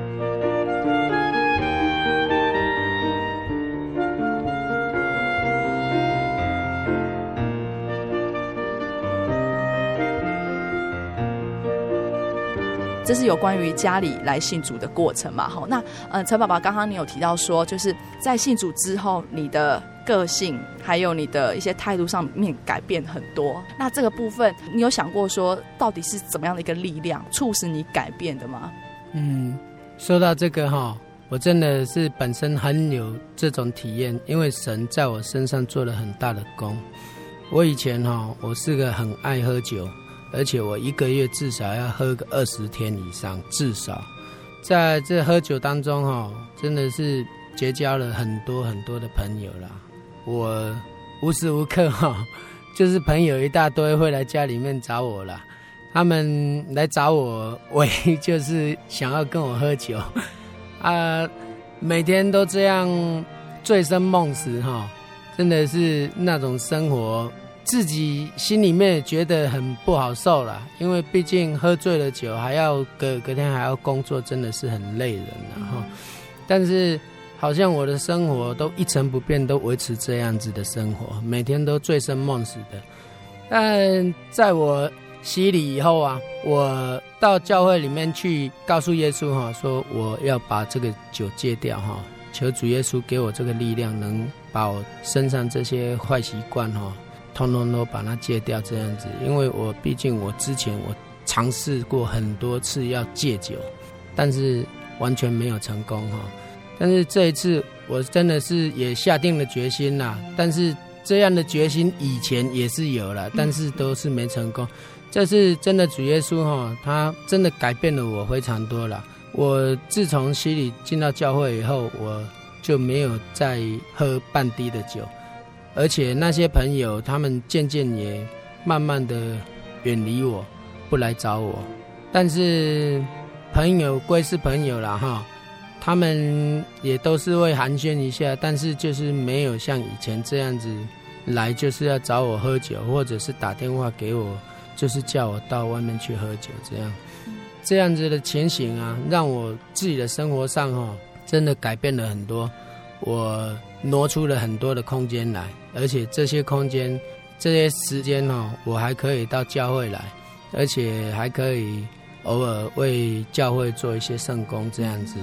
[13.08, 15.48] 这是有关于家里来信主的过程嘛？
[15.48, 23.64] 好，那嗯，陈爸爸，刚刚你有提到说，就是在信主之后，你的个性还有你的一些态度上面改变很多。
[23.78, 28.70] 那这个部分，你有想过说，到底是怎么样的一个力量促使你改变的吗？
[29.14, 29.58] 嗯，
[29.96, 30.94] 说到这个哈，
[31.30, 36.76] 我真的是本身很有这种体验，因为神在我身上做了很大的工。
[37.50, 39.88] 我以前哈，我是个很爱喝酒。
[40.32, 44.04] 而且我一个月至少要喝个二十天以上，至少
[44.62, 47.24] 在这喝酒当中哈，真的是
[47.56, 49.68] 结交了很多很多的朋友啦。
[50.26, 50.74] 我
[51.22, 52.24] 无时无刻哈，
[52.76, 55.42] 就是朋友一大堆会来家里面找我啦。
[55.94, 59.98] 他们来找我，唯一就是想要跟我喝酒
[60.82, 61.26] 啊，
[61.80, 63.24] 每天都这样
[63.64, 64.86] 醉生梦死哈，
[65.36, 67.32] 真的是那种生活。
[67.68, 75.84] 自己心里面觉得很不好受啦，因为毕竟喝醉了酒，还要隔隔天还要工作，真的是很累人的哈。
[76.46, 76.98] 但是
[77.38, 82.80] 好像我的生活都一成不变，都维持这样子的生活，每天都醉生梦死的。
[83.50, 91.98] 但在我洗礼以后啊，我到教会里面去告诉耶稣哈，说我要把这个酒戒掉哈，
[92.32, 96.94] 求主耶稣给我这个力量，能把我身上这些坏习惯哈，
[97.38, 99.06] 通通都把它戒掉这样子。
[99.24, 103.54] 因为我毕竟我之前我尝试过很多次要戒酒，
[104.16, 104.66] 但是
[104.98, 106.18] 完全没有成功哈。
[106.78, 110.74] 但是这一次我真的是也下定了决心啦，但是
[111.04, 114.66] 这样的决心以前也是有了，但是都是没成功。
[115.10, 119.04] 这是真的，主耶稣哈，他真的改变了我非常多了。
[119.32, 122.22] 我自从洗礼进到教会以后，我
[122.62, 123.62] 就没有再
[123.94, 125.00] 喝半滴的酒，
[125.74, 128.26] 而且那些朋友他们渐渐也
[128.64, 129.36] 慢慢的
[129.84, 130.44] 远离我，
[130.90, 131.58] 不来找我。
[132.12, 133.02] 但是
[133.52, 135.24] 朋友归是朋友了哈，
[135.80, 140.68] 他们也都是会寒暄一下，但是就是没有像以前这样子
[141.26, 144.36] 来，就是要找我喝酒，或者是打电话给我。
[144.76, 146.94] 就是叫我到外面去喝酒，这样，
[147.64, 150.94] 这样子的情形啊，让我自己的生活上哈，
[151.26, 152.48] 真的改变了很多。
[153.00, 157.00] 我挪出了很多的空间来，而且这些空间、
[157.38, 160.04] 这些时间哈，我还可以到教会来，
[160.52, 161.84] 而且还可以
[162.24, 165.16] 偶尔为教会做一些圣工，这样子。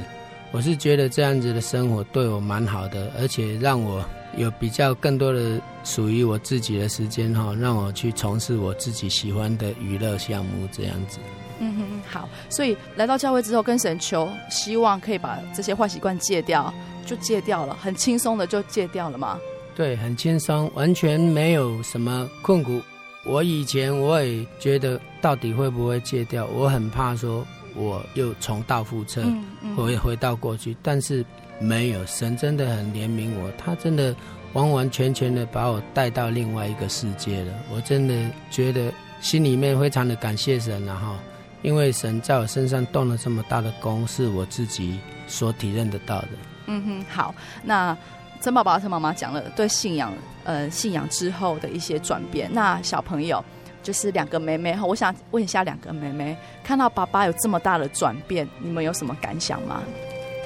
[0.51, 4.03] 我是觉得这样子的生活对我蛮好的，而且让我。
[4.37, 11.19] 有比较更多的属于我自己的时间哈，让我去从事我自己喜欢的娱乐项目这样子。
[11.59, 16.73] 嗯哼，好，所以来到教会之后跟神求，希望可以把这些坏习惯戒掉，
[17.05, 19.39] 就戒掉了，很轻松的就戒掉了吗？
[19.75, 22.81] 对，很轻松，完全没有什么困苦。
[23.25, 31.25] 我以前我也觉得到底会不会戒掉，我很怕说我又重蹈覆辙，嗯嗯、回回到过去，但是。
[31.57, 34.13] 没有，神真的很怜悯我，他真的
[34.51, 37.53] 完完全全的把我带到另外一个世界了。
[37.73, 38.91] 我真的觉得
[39.21, 41.17] 心里面非常的感谢神了哈，
[41.65, 46.27] 因为神在我身上动了这么大的功，是我自己所体认得到的。
[46.67, 47.97] 嗯哼，好，那
[48.39, 52.47] 曾爸爸、曾妈妈讲了对信仰，呃，信仰之后的一些转变。
[52.53, 53.43] 那小朋友
[53.81, 59.81] 就是两个妹妹，我想问一下，两个妹妹看到爸爸有这么大的转变，你们有什么感想吗？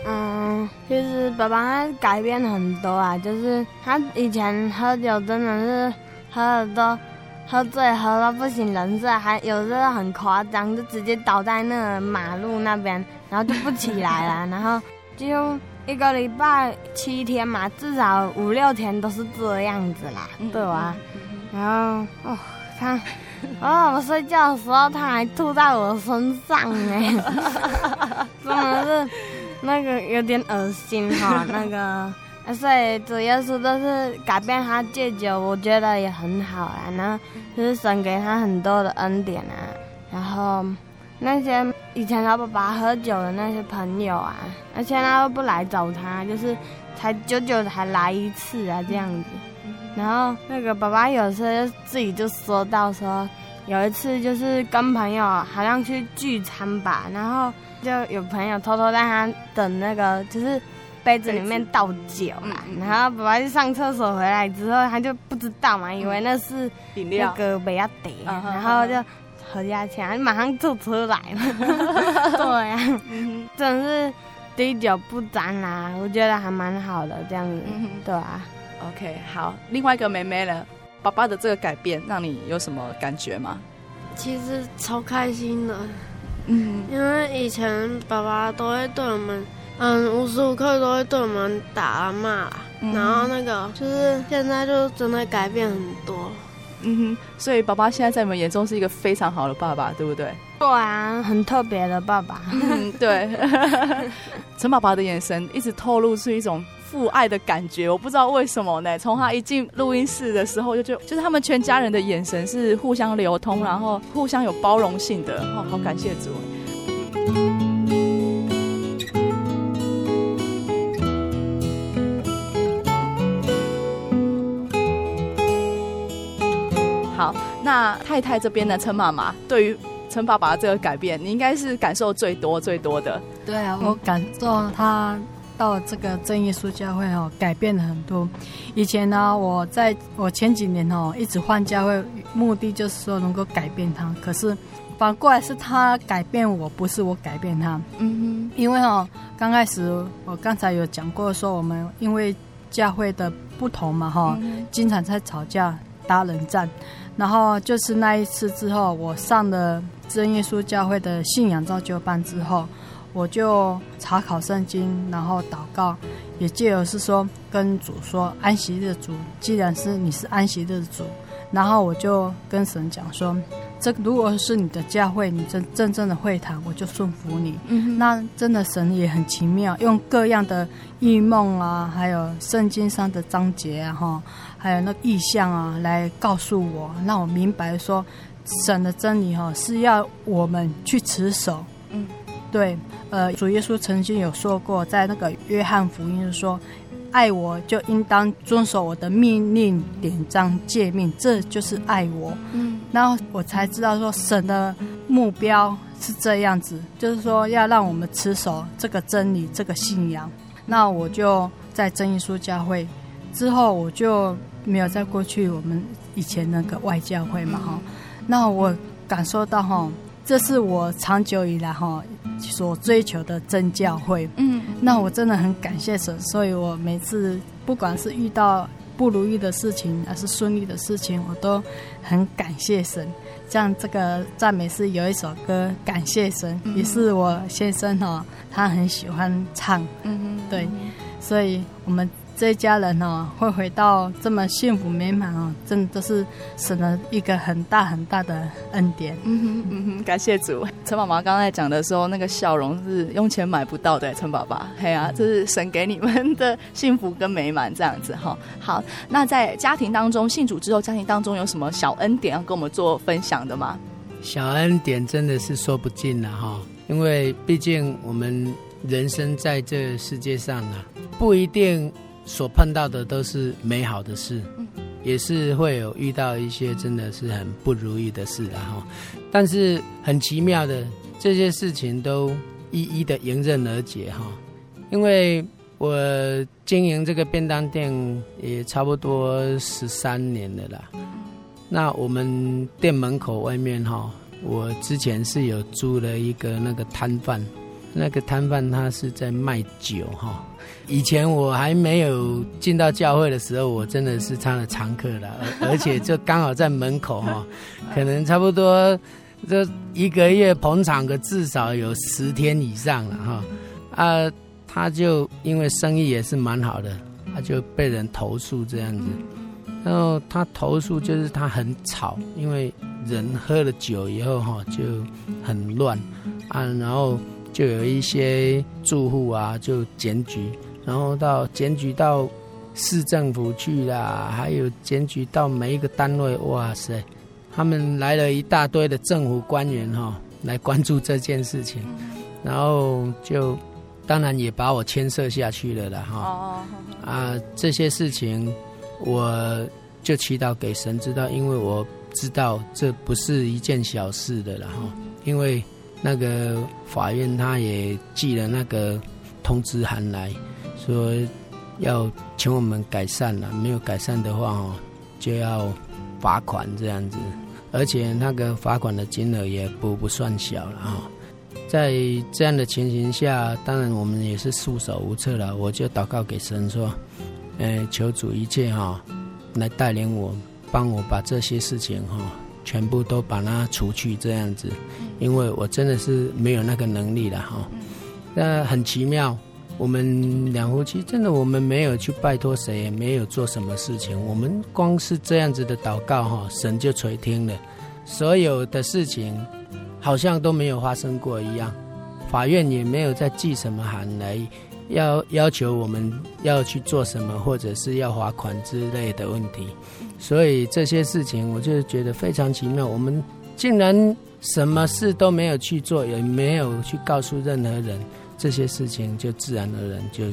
[0.05, 5.93] 嗯，其实爸爸他改变很多啊，就是他以前喝酒真的是
[6.31, 7.01] 喝的都
[7.49, 14.79] 喝醉，喝到不省人事，还有时候很夸张，就直接倒在那个马路那边，然后就不起来了， 然后
[15.17, 15.57] 就
[15.87, 20.95] 一个礼拜七天嘛，至少五六天都是这样子啦，对吧？
[21.51, 22.37] 然后哦，
[22.79, 23.01] 他
[23.59, 27.11] 哦，我睡觉的时候他还吐在我身上哎，
[28.45, 29.11] 真的是。
[29.61, 32.13] 那个有点恶心哈，那个，
[32.53, 36.83] 所以主耶稣都是改变他戒酒，我觉得也很好啊。
[36.97, 37.23] 然后
[37.55, 39.53] 就是神给他很多的恩典啊。
[40.11, 40.65] 然后
[41.19, 44.35] 那些以前他爸爸喝酒的那些朋友啊，
[44.75, 46.55] 而且他都不来找他，就是
[46.95, 49.29] 才久久才来一次啊这样子。
[49.95, 53.29] 然后那个爸爸有时候就自己就说到说，
[53.67, 57.51] 有一次就是跟朋友好像去聚餐吧，然后。
[57.81, 60.61] 就有朋友偷偷在他等那个，就是
[61.03, 62.63] 杯子里面倒酒啦。
[62.79, 68.93] 然后爸爸去上厕所回来之后，他就不知道嘛，以为那是那个不要得，然后就
[69.51, 72.33] 喝下去，他马上吐出来了。
[72.37, 73.01] 对啊，
[73.57, 74.13] 真是
[74.55, 77.63] 滴酒不沾啦，我觉得还蛮好的这样子，
[78.05, 78.41] 对啊。
[78.87, 80.65] OK，好，另外一个妹妹了，
[81.01, 83.57] 爸爸的这个改变让你有什么感觉吗？
[84.15, 85.75] 其实超开心的。
[86.45, 89.45] 嗯，因为以前爸爸都会对我们，
[89.79, 92.49] 嗯，无时无刻都会对我们打啊骂，
[92.81, 96.29] 嗯、然后那个就是现在就真的改变很多。
[96.81, 100.33] 嗯哼，所以爸爸现在在你们眼中是一个非常好的爸爸，对不对？
[100.59, 102.41] 对啊，很特别的爸爸。
[102.53, 103.29] 嗯，对。
[104.57, 108.97] 陈爸爸的眼神一直透露出一种父爱的感觉，我不知道为什么呢？
[108.99, 115.41] 从他一进录音室的时候就，就就就是他们全家人的眼神是互相流通，然后互相有包容性的。
[115.55, 116.29] 哦，好感谢主。
[128.05, 128.77] 太太这边呢？
[128.77, 129.77] 陈妈妈对于
[130.09, 133.21] 陈爸爸的这个改变，你应该是感受最多最多的。
[133.45, 135.17] 对啊，我感受他
[135.57, 138.27] 到这个正义书教会哦，改变了很多。
[138.73, 144.15] 以前呢，我在我前几年哦，一直换教会，目的就是说能够改变他。
[144.21, 144.57] 可是
[144.97, 147.79] 反过来是他改变我，不是我改变他。
[147.99, 152.35] 嗯哼，因为哦，刚开始我刚才有讲过说，我们因为
[152.71, 154.37] 教会的不同嘛哈，
[154.71, 155.77] 经常在吵架。
[156.09, 156.67] 打冷战。
[157.15, 162.65] 然后就是那一次之后，我上了真耶稣教会的信仰造就班之后，
[163.13, 165.95] 我就查考圣经，然后祷告，
[166.39, 171.03] 也借由是说跟主说安息日主，既然是你是安息日主，
[171.51, 173.37] 然后我就跟神讲说。
[173.81, 177.57] 这如果是你的教会，你真真正的会堂，我就顺服你。
[177.67, 180.67] 嗯，那真的神也很奇妙，用各样的
[180.99, 184.21] 异梦啊，还有圣经上的章节啊，哈，
[184.59, 188.05] 还有那个异象啊，来告诉我，让我明白说，
[188.65, 191.65] 神的真理哈是要我们去持守。
[191.89, 192.05] 嗯，
[192.51, 192.77] 对，
[193.09, 196.59] 呃，主耶稣曾经有说过，在那个约翰福音说。
[197.11, 202.31] 爱我就应当遵守我的命令、典章、诫命，这就是爱我。
[202.51, 204.75] 嗯，然后我才知道说神的
[205.07, 210.29] 目标是这样子，就是说要让我们持守这个真理、这个信仰。
[210.67, 212.87] 那我就在真耶稣教会
[213.33, 215.83] 之后，我就没有在过去我们
[216.15, 217.79] 以前那个外教会嘛哈。
[218.27, 218.75] 那我
[219.07, 219.89] 感受到哈，
[220.25, 222.03] 这是我长久以来哈。
[222.39, 231.61] 所追求的真教会，嗯，那我真的很感谢神，所以我每次不管是遇到不如意的事情，还是顺利的事情，我都
[232.01, 233.05] 很感谢神。
[233.49, 240.65] 像这个赞美诗有一首歌《感谢神》，嗯，也是我先生哈，他很喜欢唱，嗯嗯，对，
[241.19, 242.09] 所以我们。
[242.39, 246.25] 这一家人哦，会回到这么幸福美满哦，真的都是
[246.55, 249.13] 神的一个很大很大的恩典。
[249.25, 250.65] 嗯哼，嗯哼，感谢主。
[250.85, 254.71] 陈妈妈刚才讲的时候，那个笑容是用钱买不到的，陈爸爸。
[254.77, 258.37] 嘿啊，这是神给你们的幸福跟美满，这样子哈。
[258.57, 263.77] 好，那在家庭当中信主之后，家庭当中有什么小恩典要跟我们做分享的吗？
[264.21, 268.55] 小恩典真的是说不尽了哈，因为毕竟我们
[268.87, 270.85] 人生在这世界上啊，
[271.19, 271.91] 不一定。
[272.29, 274.39] 所碰到的都是美好的事，
[275.03, 278.83] 也是会有遇到一些真的是很不如意的事，然后，
[279.31, 280.85] 但是很奇妙的，
[281.19, 282.31] 这些事情都
[282.69, 284.23] 一一的迎刃而解哈。
[284.91, 285.43] 因为
[285.79, 285.97] 我
[286.65, 287.91] 经营这个便当店
[288.39, 290.83] 也差不多十三年了啦，
[291.67, 294.13] 那我们店门口外面哈，
[294.43, 297.43] 我之前是有租了一个那个摊贩。
[297.91, 300.45] 那个摊贩他是在卖酒哈，
[300.87, 305.27] 以前我还没有进到教会的时候，我真的是他的常客了，
[305.61, 307.43] 而且就刚好在门口哈，
[307.95, 308.97] 可能差不多
[309.47, 313.43] 这一个月捧场个至少有十天以上了哈，
[314.05, 314.31] 啊，
[314.67, 316.95] 他就因为生意也是蛮好的，
[317.33, 319.05] 他就被人投诉这样子，
[319.83, 322.71] 然后他投诉就是他很吵，因为
[323.07, 324.83] 人喝了酒以后哈就
[325.43, 325.97] 很乱。
[326.49, 327.19] 啊，然后。
[327.59, 330.49] 就有一些住户啊，就检举，
[330.85, 332.25] 然后到检举到
[332.73, 337.03] 市政府去啦，还有检举到每一个单位，哇塞，
[337.53, 341.81] 他们来了一大堆的政府官员哈、哦，来关注这件事情，
[342.45, 343.57] 然后就
[344.07, 346.17] 当然也把我牵涉下去了啦哈。
[346.21, 346.63] 哦，
[347.05, 348.49] 啊，这些事情
[349.01, 349.67] 我
[350.01, 354.93] 就祈祷给神知道，因为我知道这不是一件小事的了哈，
[355.25, 355.61] 因为。
[356.01, 358.99] 那个法院他也寄了那个
[359.43, 360.31] 通知函来，
[360.85, 361.13] 说
[361.79, 364.73] 要请我们改善了，没有改善的话哦，
[365.19, 365.71] 就要
[366.19, 367.17] 罚款这样子，
[367.71, 371.01] 而且那个罚款的金额也不不算小了哈。
[371.67, 371.93] 在
[372.31, 375.55] 这样的情形下，当然我们也是束手无策了。
[375.55, 376.91] 我就祷告给神说，
[377.59, 379.01] 呃，求主一切哈，
[379.53, 380.35] 来带领我，
[380.71, 382.17] 帮我把这些事情哈。
[382.69, 384.69] 全部都把它除去，这样子，
[385.17, 387.67] 因为我真的是没有那个能力了哈。
[388.35, 389.35] 那很奇妙，
[389.79, 397.59] 我们两夫妻真的，我们没有去拜托谁，也没有做什么事情，我们光是这样子的祷告哈，神就垂听了，
[398.05, 399.35] 所有的事情
[399.99, 401.73] 好像都没有发生过一样，
[402.29, 404.37] 法院也没有再寄什么函来
[404.89, 406.11] 要要求我们
[406.43, 409.67] 要去做什么，或者是要罚款之类的问题。
[410.19, 412.85] 所以这些事情，我就觉得非常奇妙。
[412.85, 413.23] 我们
[413.55, 417.99] 竟然什么事都没有去做，也没有去告诉任何人，
[418.37, 420.25] 这些事情就自然而然就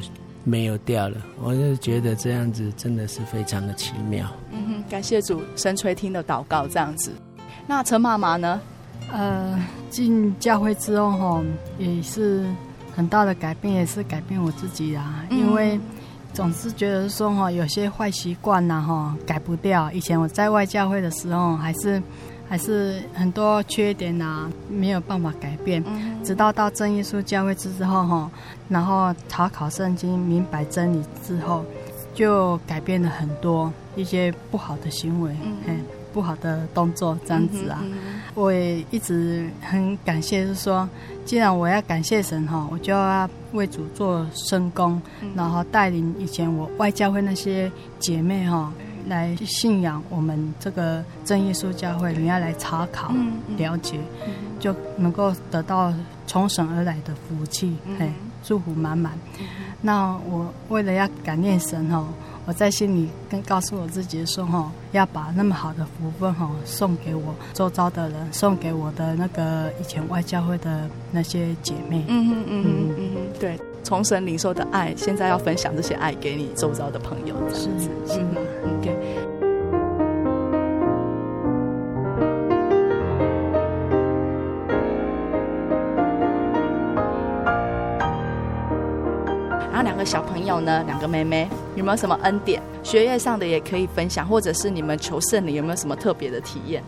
[0.43, 1.17] 没有掉了。
[1.43, 4.27] 我就觉得这样子真的是非常的奇妙。
[4.53, 7.13] 嗯哼，感谢主神垂听的祷告，这样子。
[7.67, 8.61] 那陈妈妈呢？
[9.13, 9.57] 呃，
[9.89, 11.45] 进教会之后哈，
[11.79, 12.45] 也是
[12.97, 15.79] 很大的改变，也是改变我自己啊，嗯、因为。
[16.33, 19.91] 总是觉得说哈，有些坏习惯呐哈，改不掉。
[19.91, 22.03] 以前我在外教会的时候，还是
[22.47, 25.83] 还是很多缺点呐，没有办法改变。
[26.23, 28.31] 直到到真耶稣教会之后哈，
[28.69, 31.65] 然后查考圣经，明白真理之后，
[32.15, 35.35] 就改变了很多一些不好的行为，
[35.67, 35.81] 嗯，
[36.13, 37.83] 不好的动作这样子啊。
[38.37, 40.89] 我也一直很感谢，就是说，
[41.25, 47.69] 既然我要感谢神哈，我就要为主做深工，嗯、然后带领以前我外教会那些
[47.99, 48.73] 姐妹哈。
[49.09, 55.95] 来信仰我们这个正耶稣教会，你要来查考、嗯嗯、了解，嗯、就能够得到
[56.27, 58.13] 从神而来的福气，嗯、嘿，
[58.43, 59.13] 祝福满满。
[59.39, 59.47] 嗯、
[59.81, 62.05] 那我为了要感念神哈，
[62.47, 72.05] 我在心里跟告诉我自己说哈，要把那么好的福分哈送给我周遭的人，送给我的那个以前外教会的那些姐妹。
[72.07, 73.59] 嗯嗯嗯嗯嗯，对。
[73.83, 78.35] 从神领受的爱，现在要分享这些爱给你周遭的朋友，这样子是是吗
[89.97, 92.61] 两个小朋友呢，两个妹妹，有没有什么恩典？
[92.83, 96.85] 学业上的也可以分享，或者是你们求圣灵有没有什么特别的体验？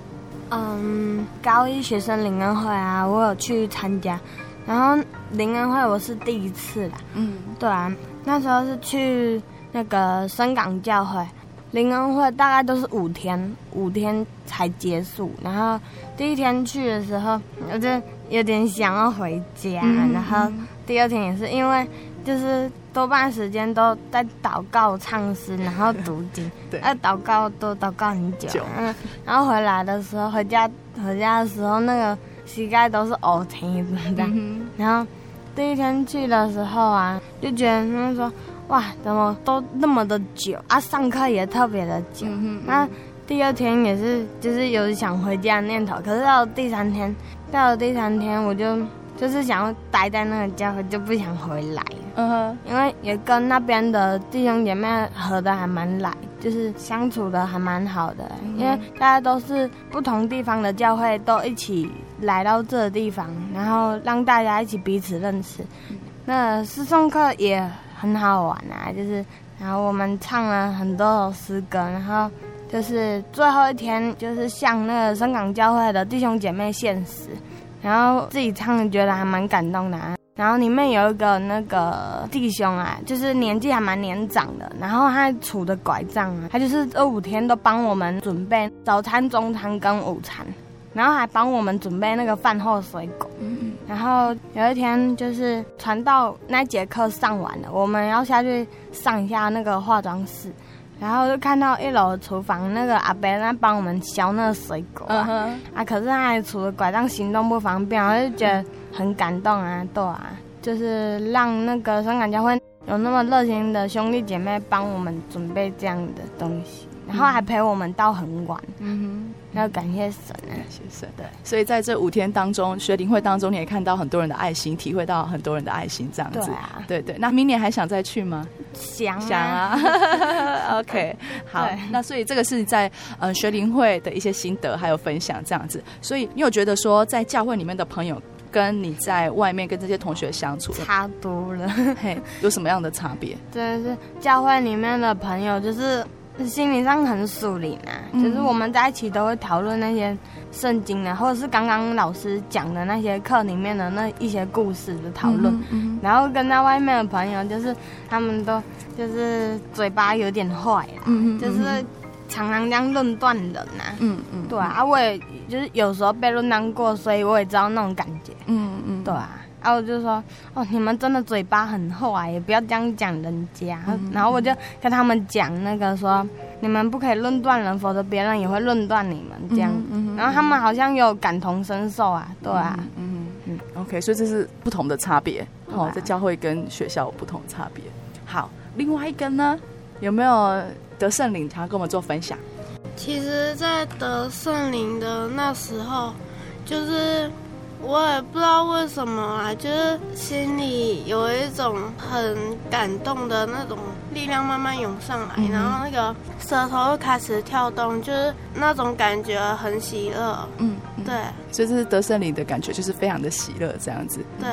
[0.50, 4.20] 嗯，高一学生灵恩会啊，我有去参加。
[4.66, 5.02] 然后
[5.32, 7.90] 灵恩会我是第一次啦，嗯，对啊，
[8.26, 9.40] 那时候是去
[9.72, 11.26] 那个深港教会，
[11.70, 15.32] 灵恩会大概都是五天，五天才结束。
[15.42, 15.82] 然后
[16.14, 17.40] 第一天去的时候，
[17.72, 17.88] 我就
[18.28, 19.80] 有点想要回家。
[19.82, 20.52] 嗯、然后
[20.86, 21.88] 第二天也是因为
[22.28, 28.62] 就是多半时间都在祷告、唱诗，然后读经， 对，要祷告都祷告很久。
[28.78, 30.68] 嗯，然后回来的时候，回家
[31.02, 32.18] 回家的时候那个。
[32.48, 34.24] 膝盖都是乌青的，
[34.78, 35.06] 然后
[35.54, 38.32] 第一天去的时候啊，就觉得他们说，
[38.68, 40.80] 哇，怎么都那么的久啊？
[40.80, 42.26] 上课也特别的久。
[42.64, 42.88] 那
[43.26, 45.96] 第二天也是，就是有想回家的念头。
[45.96, 47.14] 可是到了第三天，
[47.52, 48.78] 到了第三天，我就
[49.18, 51.82] 就是想要待在那个教会，就不想回来。
[52.14, 58.30] 嗯哼，因为也跟那边的弟兄姐妹合的还蛮来，就是相处的还蛮好的。
[58.56, 61.90] 因为大家都是不同地方的教会，都一起。
[62.22, 65.64] 来到这个地方，然后让大家一起彼此认识。
[66.24, 67.64] 那诗颂课也
[67.96, 69.24] 很好玩啊，就是
[69.60, 72.28] 然后我们唱了很多首诗歌，然后
[72.68, 77.28] 就是最后一天，就是向那个深港教会的弟兄姐妹献诗，
[77.82, 80.16] 然后自己唱觉得还蛮感动的啊。
[80.34, 90.46] 然后里面有一个那个弟兄啊，就是年纪还蛮年长的，然后他杵着拐杖啊，他就是这五天都帮我们准备早餐、中餐跟午餐。
[90.94, 93.30] 然后还帮我们准备那个饭后水果。
[93.86, 100.50] 然后有一天就是传道那节课上完了，我们要下去上一下那个化妆室，
[101.00, 110.30] 然后就看到一楼厨房那个阿伯在帮我们削那个水果啊，嗯、啊，可是他还拄着拐杖行动不方便，我就觉得很感动啊，对啊，
[110.60, 118.60] 就是让那个香港教会有那么热心的兄弟姐妹帮我们准备这样的东西，然后还陪我们到很晚。
[118.78, 119.34] 嗯哼。
[119.52, 121.08] 要感谢神啊，感谢神。
[121.16, 126.38] 对，所以在这五天当中，学灵会当中，你也看到很多人的爱心，体会到很多人的爱心，这样子。
[126.40, 127.16] 对啊，对对。
[127.18, 128.46] 那明年还想再去吗？
[128.74, 129.78] 想想啊。
[130.78, 131.16] OK，
[131.50, 131.68] 好。
[131.90, 135.82] 那所以这个是在嗯学灵会的一些心得还有分享这样子。
[136.02, 138.20] 所以你有觉得说，在教会里面的朋友
[138.52, 141.68] 跟你在外面跟这些同学相处差多了？
[142.02, 143.36] 嘿，有什么样的差别？
[143.50, 146.04] 真的是教会里面的朋友就是。
[146.46, 150.16] 心理上很属灵啊，就是我们在一起都会讨论那些
[150.52, 155.52] 圣经啊，或者是刚刚老师讲的那些课里面的那一些故事的讨论。
[155.54, 157.74] 嗯嗯、然后跟在外面的朋友，就是
[158.08, 158.62] 他们都
[158.96, 161.84] 就是嘴巴有点坏啊，嗯嗯、就是
[162.28, 163.96] 常常这样论断人呐、啊。
[163.98, 165.18] 嗯嗯，对啊，我也
[165.48, 168.32] 就是有时候被论断过，所以我也知道那种感觉。
[168.46, 169.30] 嗯嗯，对啊。
[169.62, 170.22] 然后我就说，
[170.54, 173.78] 哦，你们真的嘴巴很厚啊，也不要这样讲人家。
[173.88, 176.26] 嗯、然后我就跟他们讲那个说，
[176.60, 179.72] 你们不可以论断人，否则别人也会论断你们这样。
[179.90, 182.78] 嗯、然后他们好像有感同身受啊，对啊。
[182.96, 183.58] 嗯嗯。
[183.74, 185.46] OK，所以这是不同的差别。
[185.66, 187.84] 哦，啊、在教会跟学校有不同差别。
[188.24, 189.58] 好，另外一个呢，
[190.00, 190.62] 有没有
[190.98, 192.38] 得圣灵想要跟我们做分享？
[192.96, 196.12] 其实，在得圣灵的那时候，
[196.64, 197.30] 就是。
[197.80, 202.36] 我也不知道为什么啊，就是心里有一种很
[202.70, 203.78] 感动的那种
[204.12, 210.48] 力量慢慢涌上来，嗯、然后那个舌头又开始跳动，就是那种感觉很喜乐。
[210.58, 211.14] 嗯，对，
[211.52, 214.20] 所以这是得圣灵的感觉，就是非常的喜乐这样子。
[214.40, 214.48] 对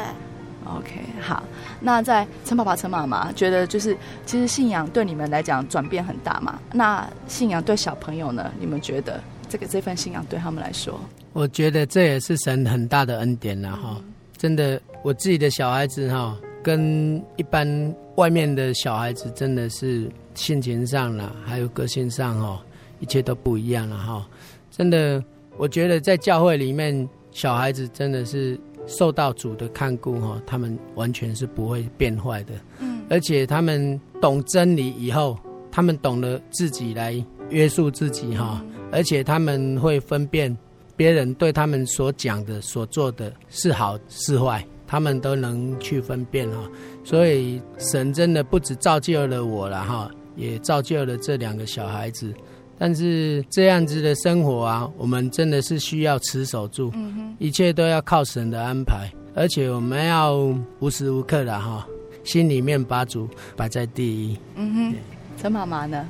[0.65, 1.43] ，OK，好。
[1.79, 6.59] 那在陈爸爸、陈妈妈觉得，就是其实信仰对你们来讲转变很大嘛？
[6.71, 8.51] 那信仰对小朋友呢？
[8.59, 9.19] 你们觉得
[9.49, 10.99] 这个这份信仰对他们来说？
[11.35, 14.01] 我觉得这也是神很大的恩典了哈，
[14.37, 16.33] 真的，我自己的小孩子哈，
[16.63, 22.57] 跟一般外面的小孩子真的是性情上啦，还有个性上哦，
[23.01, 24.25] 一切都不一样了哈。
[24.71, 25.21] 真的，
[25.57, 28.57] 我觉得在教会里面，小孩子真的是
[28.87, 32.53] 受到主的看顾哈，他们完全是不会变坏的。
[32.79, 35.37] 嗯，而且他们懂真理以后，
[35.69, 40.55] 他们懂得自己来约束自己哈，而且他们会分辨
[40.95, 44.65] 别人对他们所讲的、所做的是好是坏。
[44.87, 46.57] 他们都能去分辨哈，
[47.03, 52.31] 所以神真的不止造就了我了哈，也造就了这两个小孩子。
[52.77, 56.93] 但是这样子的生活啊，我们真的是需要持守住，
[57.39, 60.35] 一切都要靠神的安排，而且我们要
[60.79, 61.85] 无时无刻的哈，
[62.23, 63.27] 心里面把主
[63.57, 64.37] 摆在第一。
[64.55, 64.95] 嗯哼，
[65.41, 66.07] 陈妈妈呢？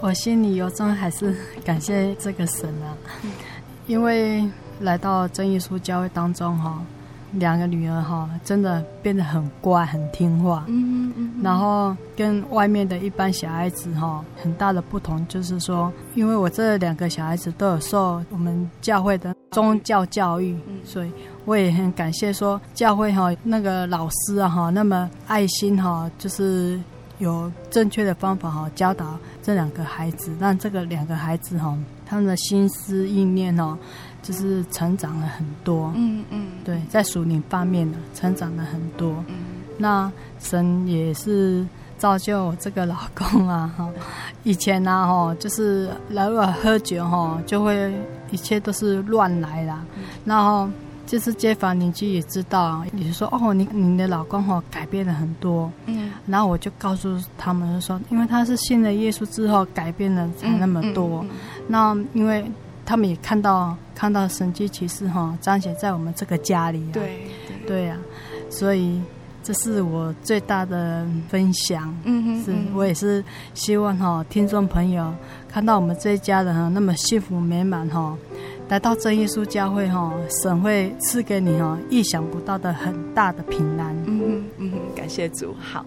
[0.00, 1.32] 我心里由衷还是
[1.64, 2.98] 感谢这个神啊，
[3.86, 4.44] 因为
[4.80, 6.80] 来到真耶稣教会当中哈。
[7.34, 10.64] 两个女儿哈，真的变得很乖，很听话。
[10.66, 11.32] 嗯嗯。
[11.40, 21.12] 然后跟外面的一般小孩子哈，很大的不同就是说，因为我这两个小孩子都有受我们教会的宗教教育，所以
[21.44, 26.80] 我也很感谢说教会哈那个老师啊哈，那么爱心哈，就是
[27.18, 31.78] 有正确的方法哈教导这两个孩子，让这个两个孩子哈，
[32.10, 33.78] 他们的心思意念哦。
[34.22, 39.14] 就是成长了很多，嗯嗯，对，在属灵方面呢，成长了很多。
[39.28, 39.34] 嗯，
[39.78, 43.88] 那神也是造就这个老公啊，哈，
[44.42, 47.94] 以前呢，哈，就是如果喝酒哈，就会
[48.30, 49.82] 一切都是乱来啦。
[50.26, 50.68] 然后
[51.06, 55.72] 就是街坊邻居也知道，也是说哦，你你的老公哈改变了很多。
[55.86, 61.24] 嗯，然后我就告诉他们说，因为他是信了耶稣之后改变了才那么多。
[61.70, 62.44] 那因为。
[62.82, 66.92] 他们也看到看到神迹奇事哈，彰显在我们这个家里啊。
[66.92, 67.20] 对
[67.64, 69.00] 对呀、啊，所以
[69.44, 71.94] 这是我最大的分享。
[72.02, 73.22] 嗯哼，是我也是
[73.54, 75.14] 希望哈，听众朋友
[75.48, 78.16] 看到我们这一家人哈那么幸福美满哈，
[78.68, 80.12] 来到真耶稣教会哈，
[80.42, 83.94] 神会赐给你哈意想不到的很大的平安。
[84.04, 85.86] 嗯嗯嗯，感谢主，好。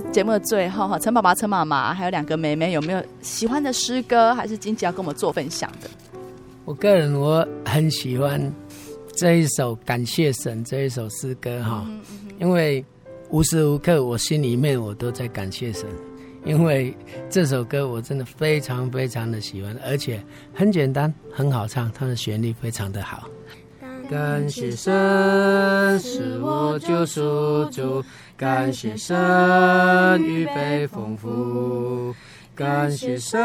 [0.00, 5.88] 在节目的最后哈，陈爸爸、陈妈妈还有两个妹妹，有没有喜欢的诗歌，还是金姐要跟我们做分享的？
[6.66, 8.52] 我个人我很喜欢
[9.16, 12.84] 这一首《感谢神》这一首诗歌哈，嗯嗯嗯、因为
[13.30, 15.86] 无时无刻我心里面我都在感谢神，
[16.44, 16.94] 因为
[17.30, 20.22] 这首歌我真的非常非常的喜欢，而且
[20.52, 23.26] 很简单，很好唱，它的旋律非常的好。
[24.08, 28.04] 感谢神是我救赎主。
[28.38, 29.16] 感谢神
[30.22, 32.14] 预备丰富，
[32.54, 33.40] 感谢神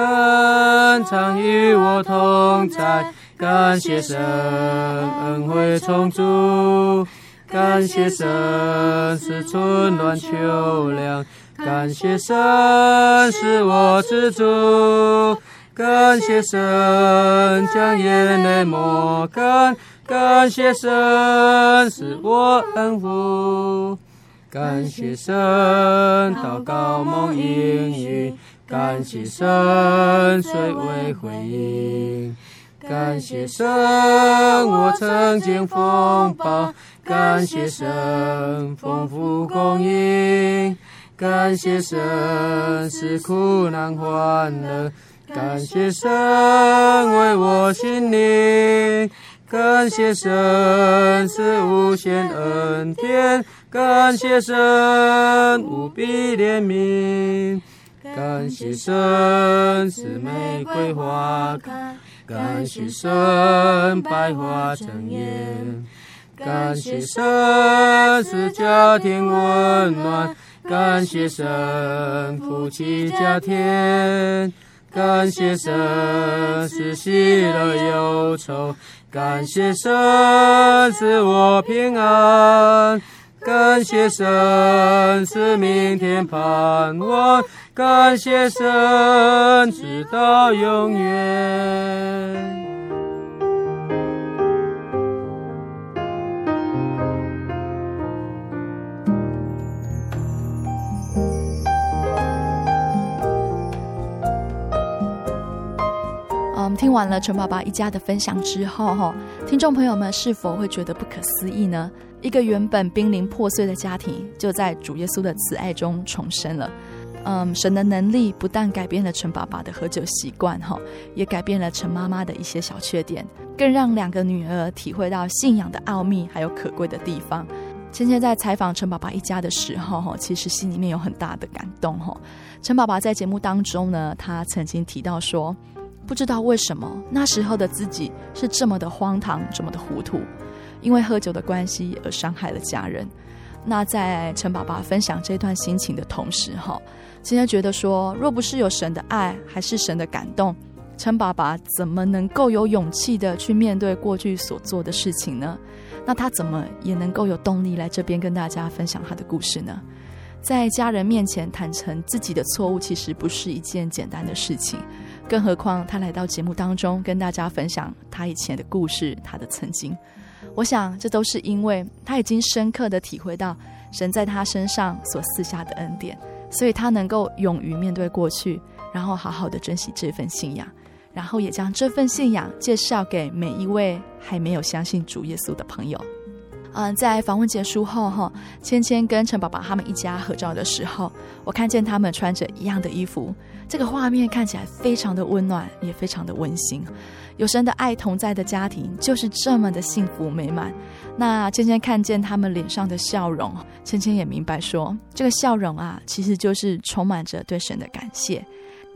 [1.06, 3.06] 常与我同在，
[3.38, 7.08] 感谢神恩惠充足，
[7.48, 12.36] 感谢神是春暖秋凉，感谢神
[13.32, 14.44] 是我知足，
[15.74, 19.74] 感谢神将眼泪抹干，
[20.12, 23.98] 感谢神是我恩福。
[24.50, 25.34] 感谢神，
[26.36, 28.34] 祷告蒙应允；
[28.68, 32.36] 感谢神，虽未回应；
[32.86, 36.74] 感谢神，我曾经风暴；
[37.06, 40.76] 感谢神，丰富供应；
[41.16, 44.92] 感谢神，使苦难欢乐；
[45.34, 49.10] 感谢神，为我心灵。
[49.52, 57.60] 感谢神是无限恩典，感谢神无比怜悯，
[58.16, 65.86] 感谢神是玫瑰花开，感谢神百花争艳，
[66.34, 70.34] 感谢神是家庭温暖，
[70.64, 74.54] 感谢神夫妻家庭。
[74.94, 78.76] 感谢神是喜乐忧愁，
[79.12, 83.02] 感谢神赐我平安，
[83.42, 87.44] 感谢神赐明天盼望，
[87.74, 92.71] 感谢神直到永远。
[106.76, 109.16] 听完了陈爸爸一家的分享之后，哈，
[109.48, 111.92] 听众朋友们是否会觉得不可思议呢？
[112.22, 116.70] 一个原本濒临破碎的家庭，就在主耶稣的慈爱中重生了。
[117.24, 120.80] 嗯，神的能力不但改变了陈爸爸的喝酒习惯，哈，
[121.16, 123.26] 也改变了陈妈妈的一些小缺点，
[123.58, 127.46] 更让两个女儿体会到信仰的奥秘还有可贵的地方。
[127.92, 132.16] 芊芊在采访陈爸爸一家的时候，哈，其实心里面有很大的感动，哈。
[132.62, 135.56] 陈爸爸在节目当中呢，他曾经提到说，
[136.12, 140.20] 不知道为什么那时候的自己是这么的荒唐，这么的糊涂，
[140.82, 143.08] 因为喝酒的关系而伤害了家人。
[143.64, 146.78] 那在陈爸爸分享这段心情的同时，哈。
[147.22, 150.54] 今天觉得说，若不是有神的爱，还是神的感动，
[150.98, 155.58] 陈爸爸怎么能够有勇气的去面对过去所做的事情呢？
[156.06, 159.82] 那他怎么也能够有动力来这边跟大家分享他的故事呢？
[160.42, 164.78] 在家人面前坦诚自己的错误，其实不是一件简单的事情，
[165.32, 169.96] 更何况他来到节目当中跟大家分享他以前的故事，他的曾经。
[170.56, 173.56] 我想，这都是因为他已经深刻的体会到
[173.94, 176.18] 神在他身上所赐下的恩典。
[176.50, 178.60] 所以他能够勇于面对过去，
[178.94, 180.68] 然后好好的珍惜这份信仰，
[181.14, 185.98] 然后也将这份信仰介绍给每一位还没有相信主耶稣的朋友。
[186.74, 188.30] 嗯，在访问结束后，哈，
[188.62, 191.10] 芊芊跟陈宝宝他们一家合照的时候，
[191.46, 193.34] 我看见他们穿着一样的衣服，
[193.72, 196.84] 这个画面看起来非常的温暖，也非常的温馨。
[197.38, 200.74] 有神的爱同在的家庭，就是这么的幸福美满。
[201.16, 203.56] 那芊芊看见他们脸上的笑容，
[203.86, 208.46] 芊芊也明白说，这个笑容啊，其实就是充满着对神的感谢。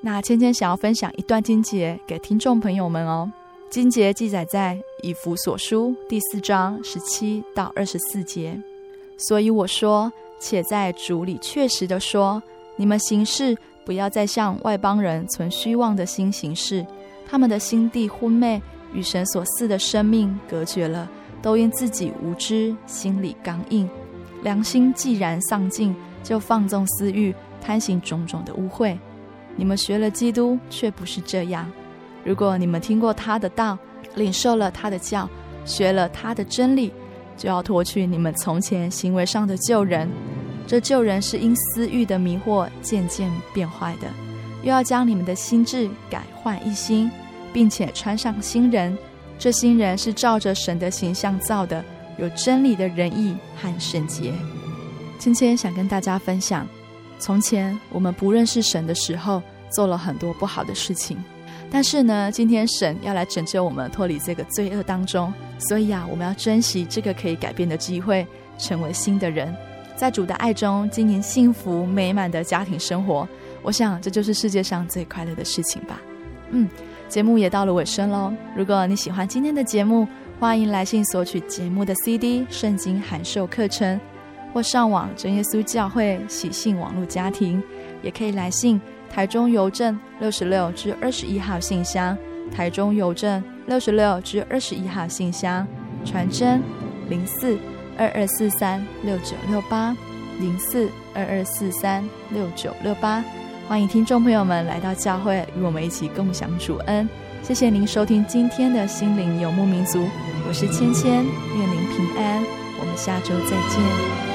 [0.01, 3.31] 那芊芊想要分享一段经节给听众朋友们哦。
[3.69, 8.61] 经节记载在以弗所书第四章十七到二十四节。
[9.17, 12.43] 所以我说，且在主里确实的说，
[12.75, 16.85] 你们行事不要再向外邦人存虚妄的心行事，
[17.29, 18.61] 他们的心地昏昧，
[18.93, 21.07] 与神所赐的生命隔绝了。
[21.41, 23.87] 都因自己无知，心里刚硬，
[24.41, 27.31] 良心既然丧尽，就放纵私欲，
[27.61, 28.97] 贪行种种的污秽。
[29.55, 31.71] 你们学了基督，却不是这样。
[32.23, 33.77] 如果你们听过他的道，
[34.15, 35.29] 领受了他的教，
[35.65, 36.91] 学了他的真理，
[37.37, 40.09] 就要脱去你们从前行为上的旧人。
[40.67, 44.07] 这旧人是因私欲的迷惑渐渐变坏的，
[44.63, 47.09] 又要将你们的心志改换一新，
[47.53, 48.97] 并且穿上新人。
[49.37, 51.83] 这新人是照着神的形象造的，
[52.17, 54.33] 有真理的仁义和圣洁。
[55.19, 56.67] 今天想跟大家分享，
[57.19, 59.41] 从前我们不认识神的时候，
[59.71, 61.17] 做了很多不好的事情。
[61.69, 65.33] 但是呢，今天神要来拯救我们，脱离这个罪恶当中。
[65.59, 68.25] 所以啊，我们要珍惜这个可以改变的机会，
[68.57, 69.53] 成为新的人，
[69.95, 73.27] 在主的爱中经营幸福美满的家庭生活。
[73.61, 76.01] 我想，这就是世界上最快乐的事情吧。
[76.51, 76.67] 嗯。
[77.07, 78.33] 节目也到了尾声喽。
[78.55, 80.07] 如果你喜欢今天的节目，
[80.39, 84.01] 欢迎来信索取节目的 CD、圣经函授课程，
[84.51, 87.61] 或上网真耶稣教会喜信网络家庭，
[88.01, 92.17] 也可以来信台中邮政六十六至二十一号信箱，
[92.51, 95.65] 台中邮政六十六至二十一号信箱，
[96.03, 96.59] 传真
[97.07, 97.55] 零四
[97.97, 99.95] 二二四三六九六八
[100.39, 103.23] 零四二二四三六九六八。
[103.67, 107.07] 欢迎听众朋友们来到教会，与我们一起共享主恩。
[107.41, 110.07] 谢谢您收听今天的心灵游牧民族，
[110.47, 112.43] 我是芊芊，愿您平安，
[112.79, 114.34] 我们下周再见。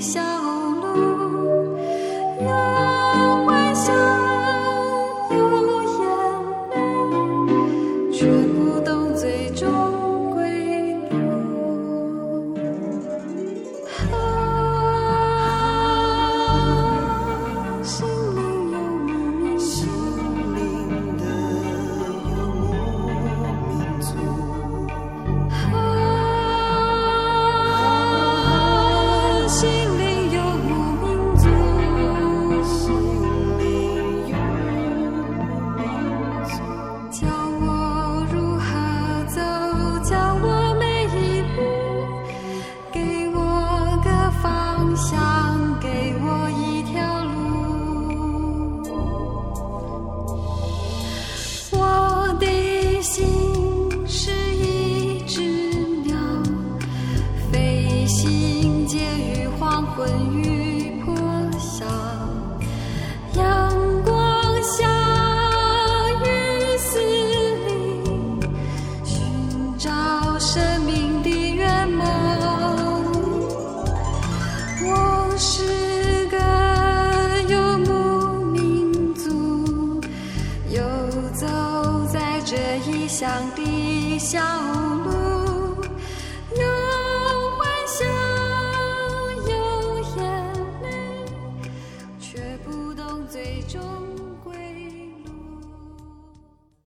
[0.00, 0.20] 小
[0.80, 1.31] 路。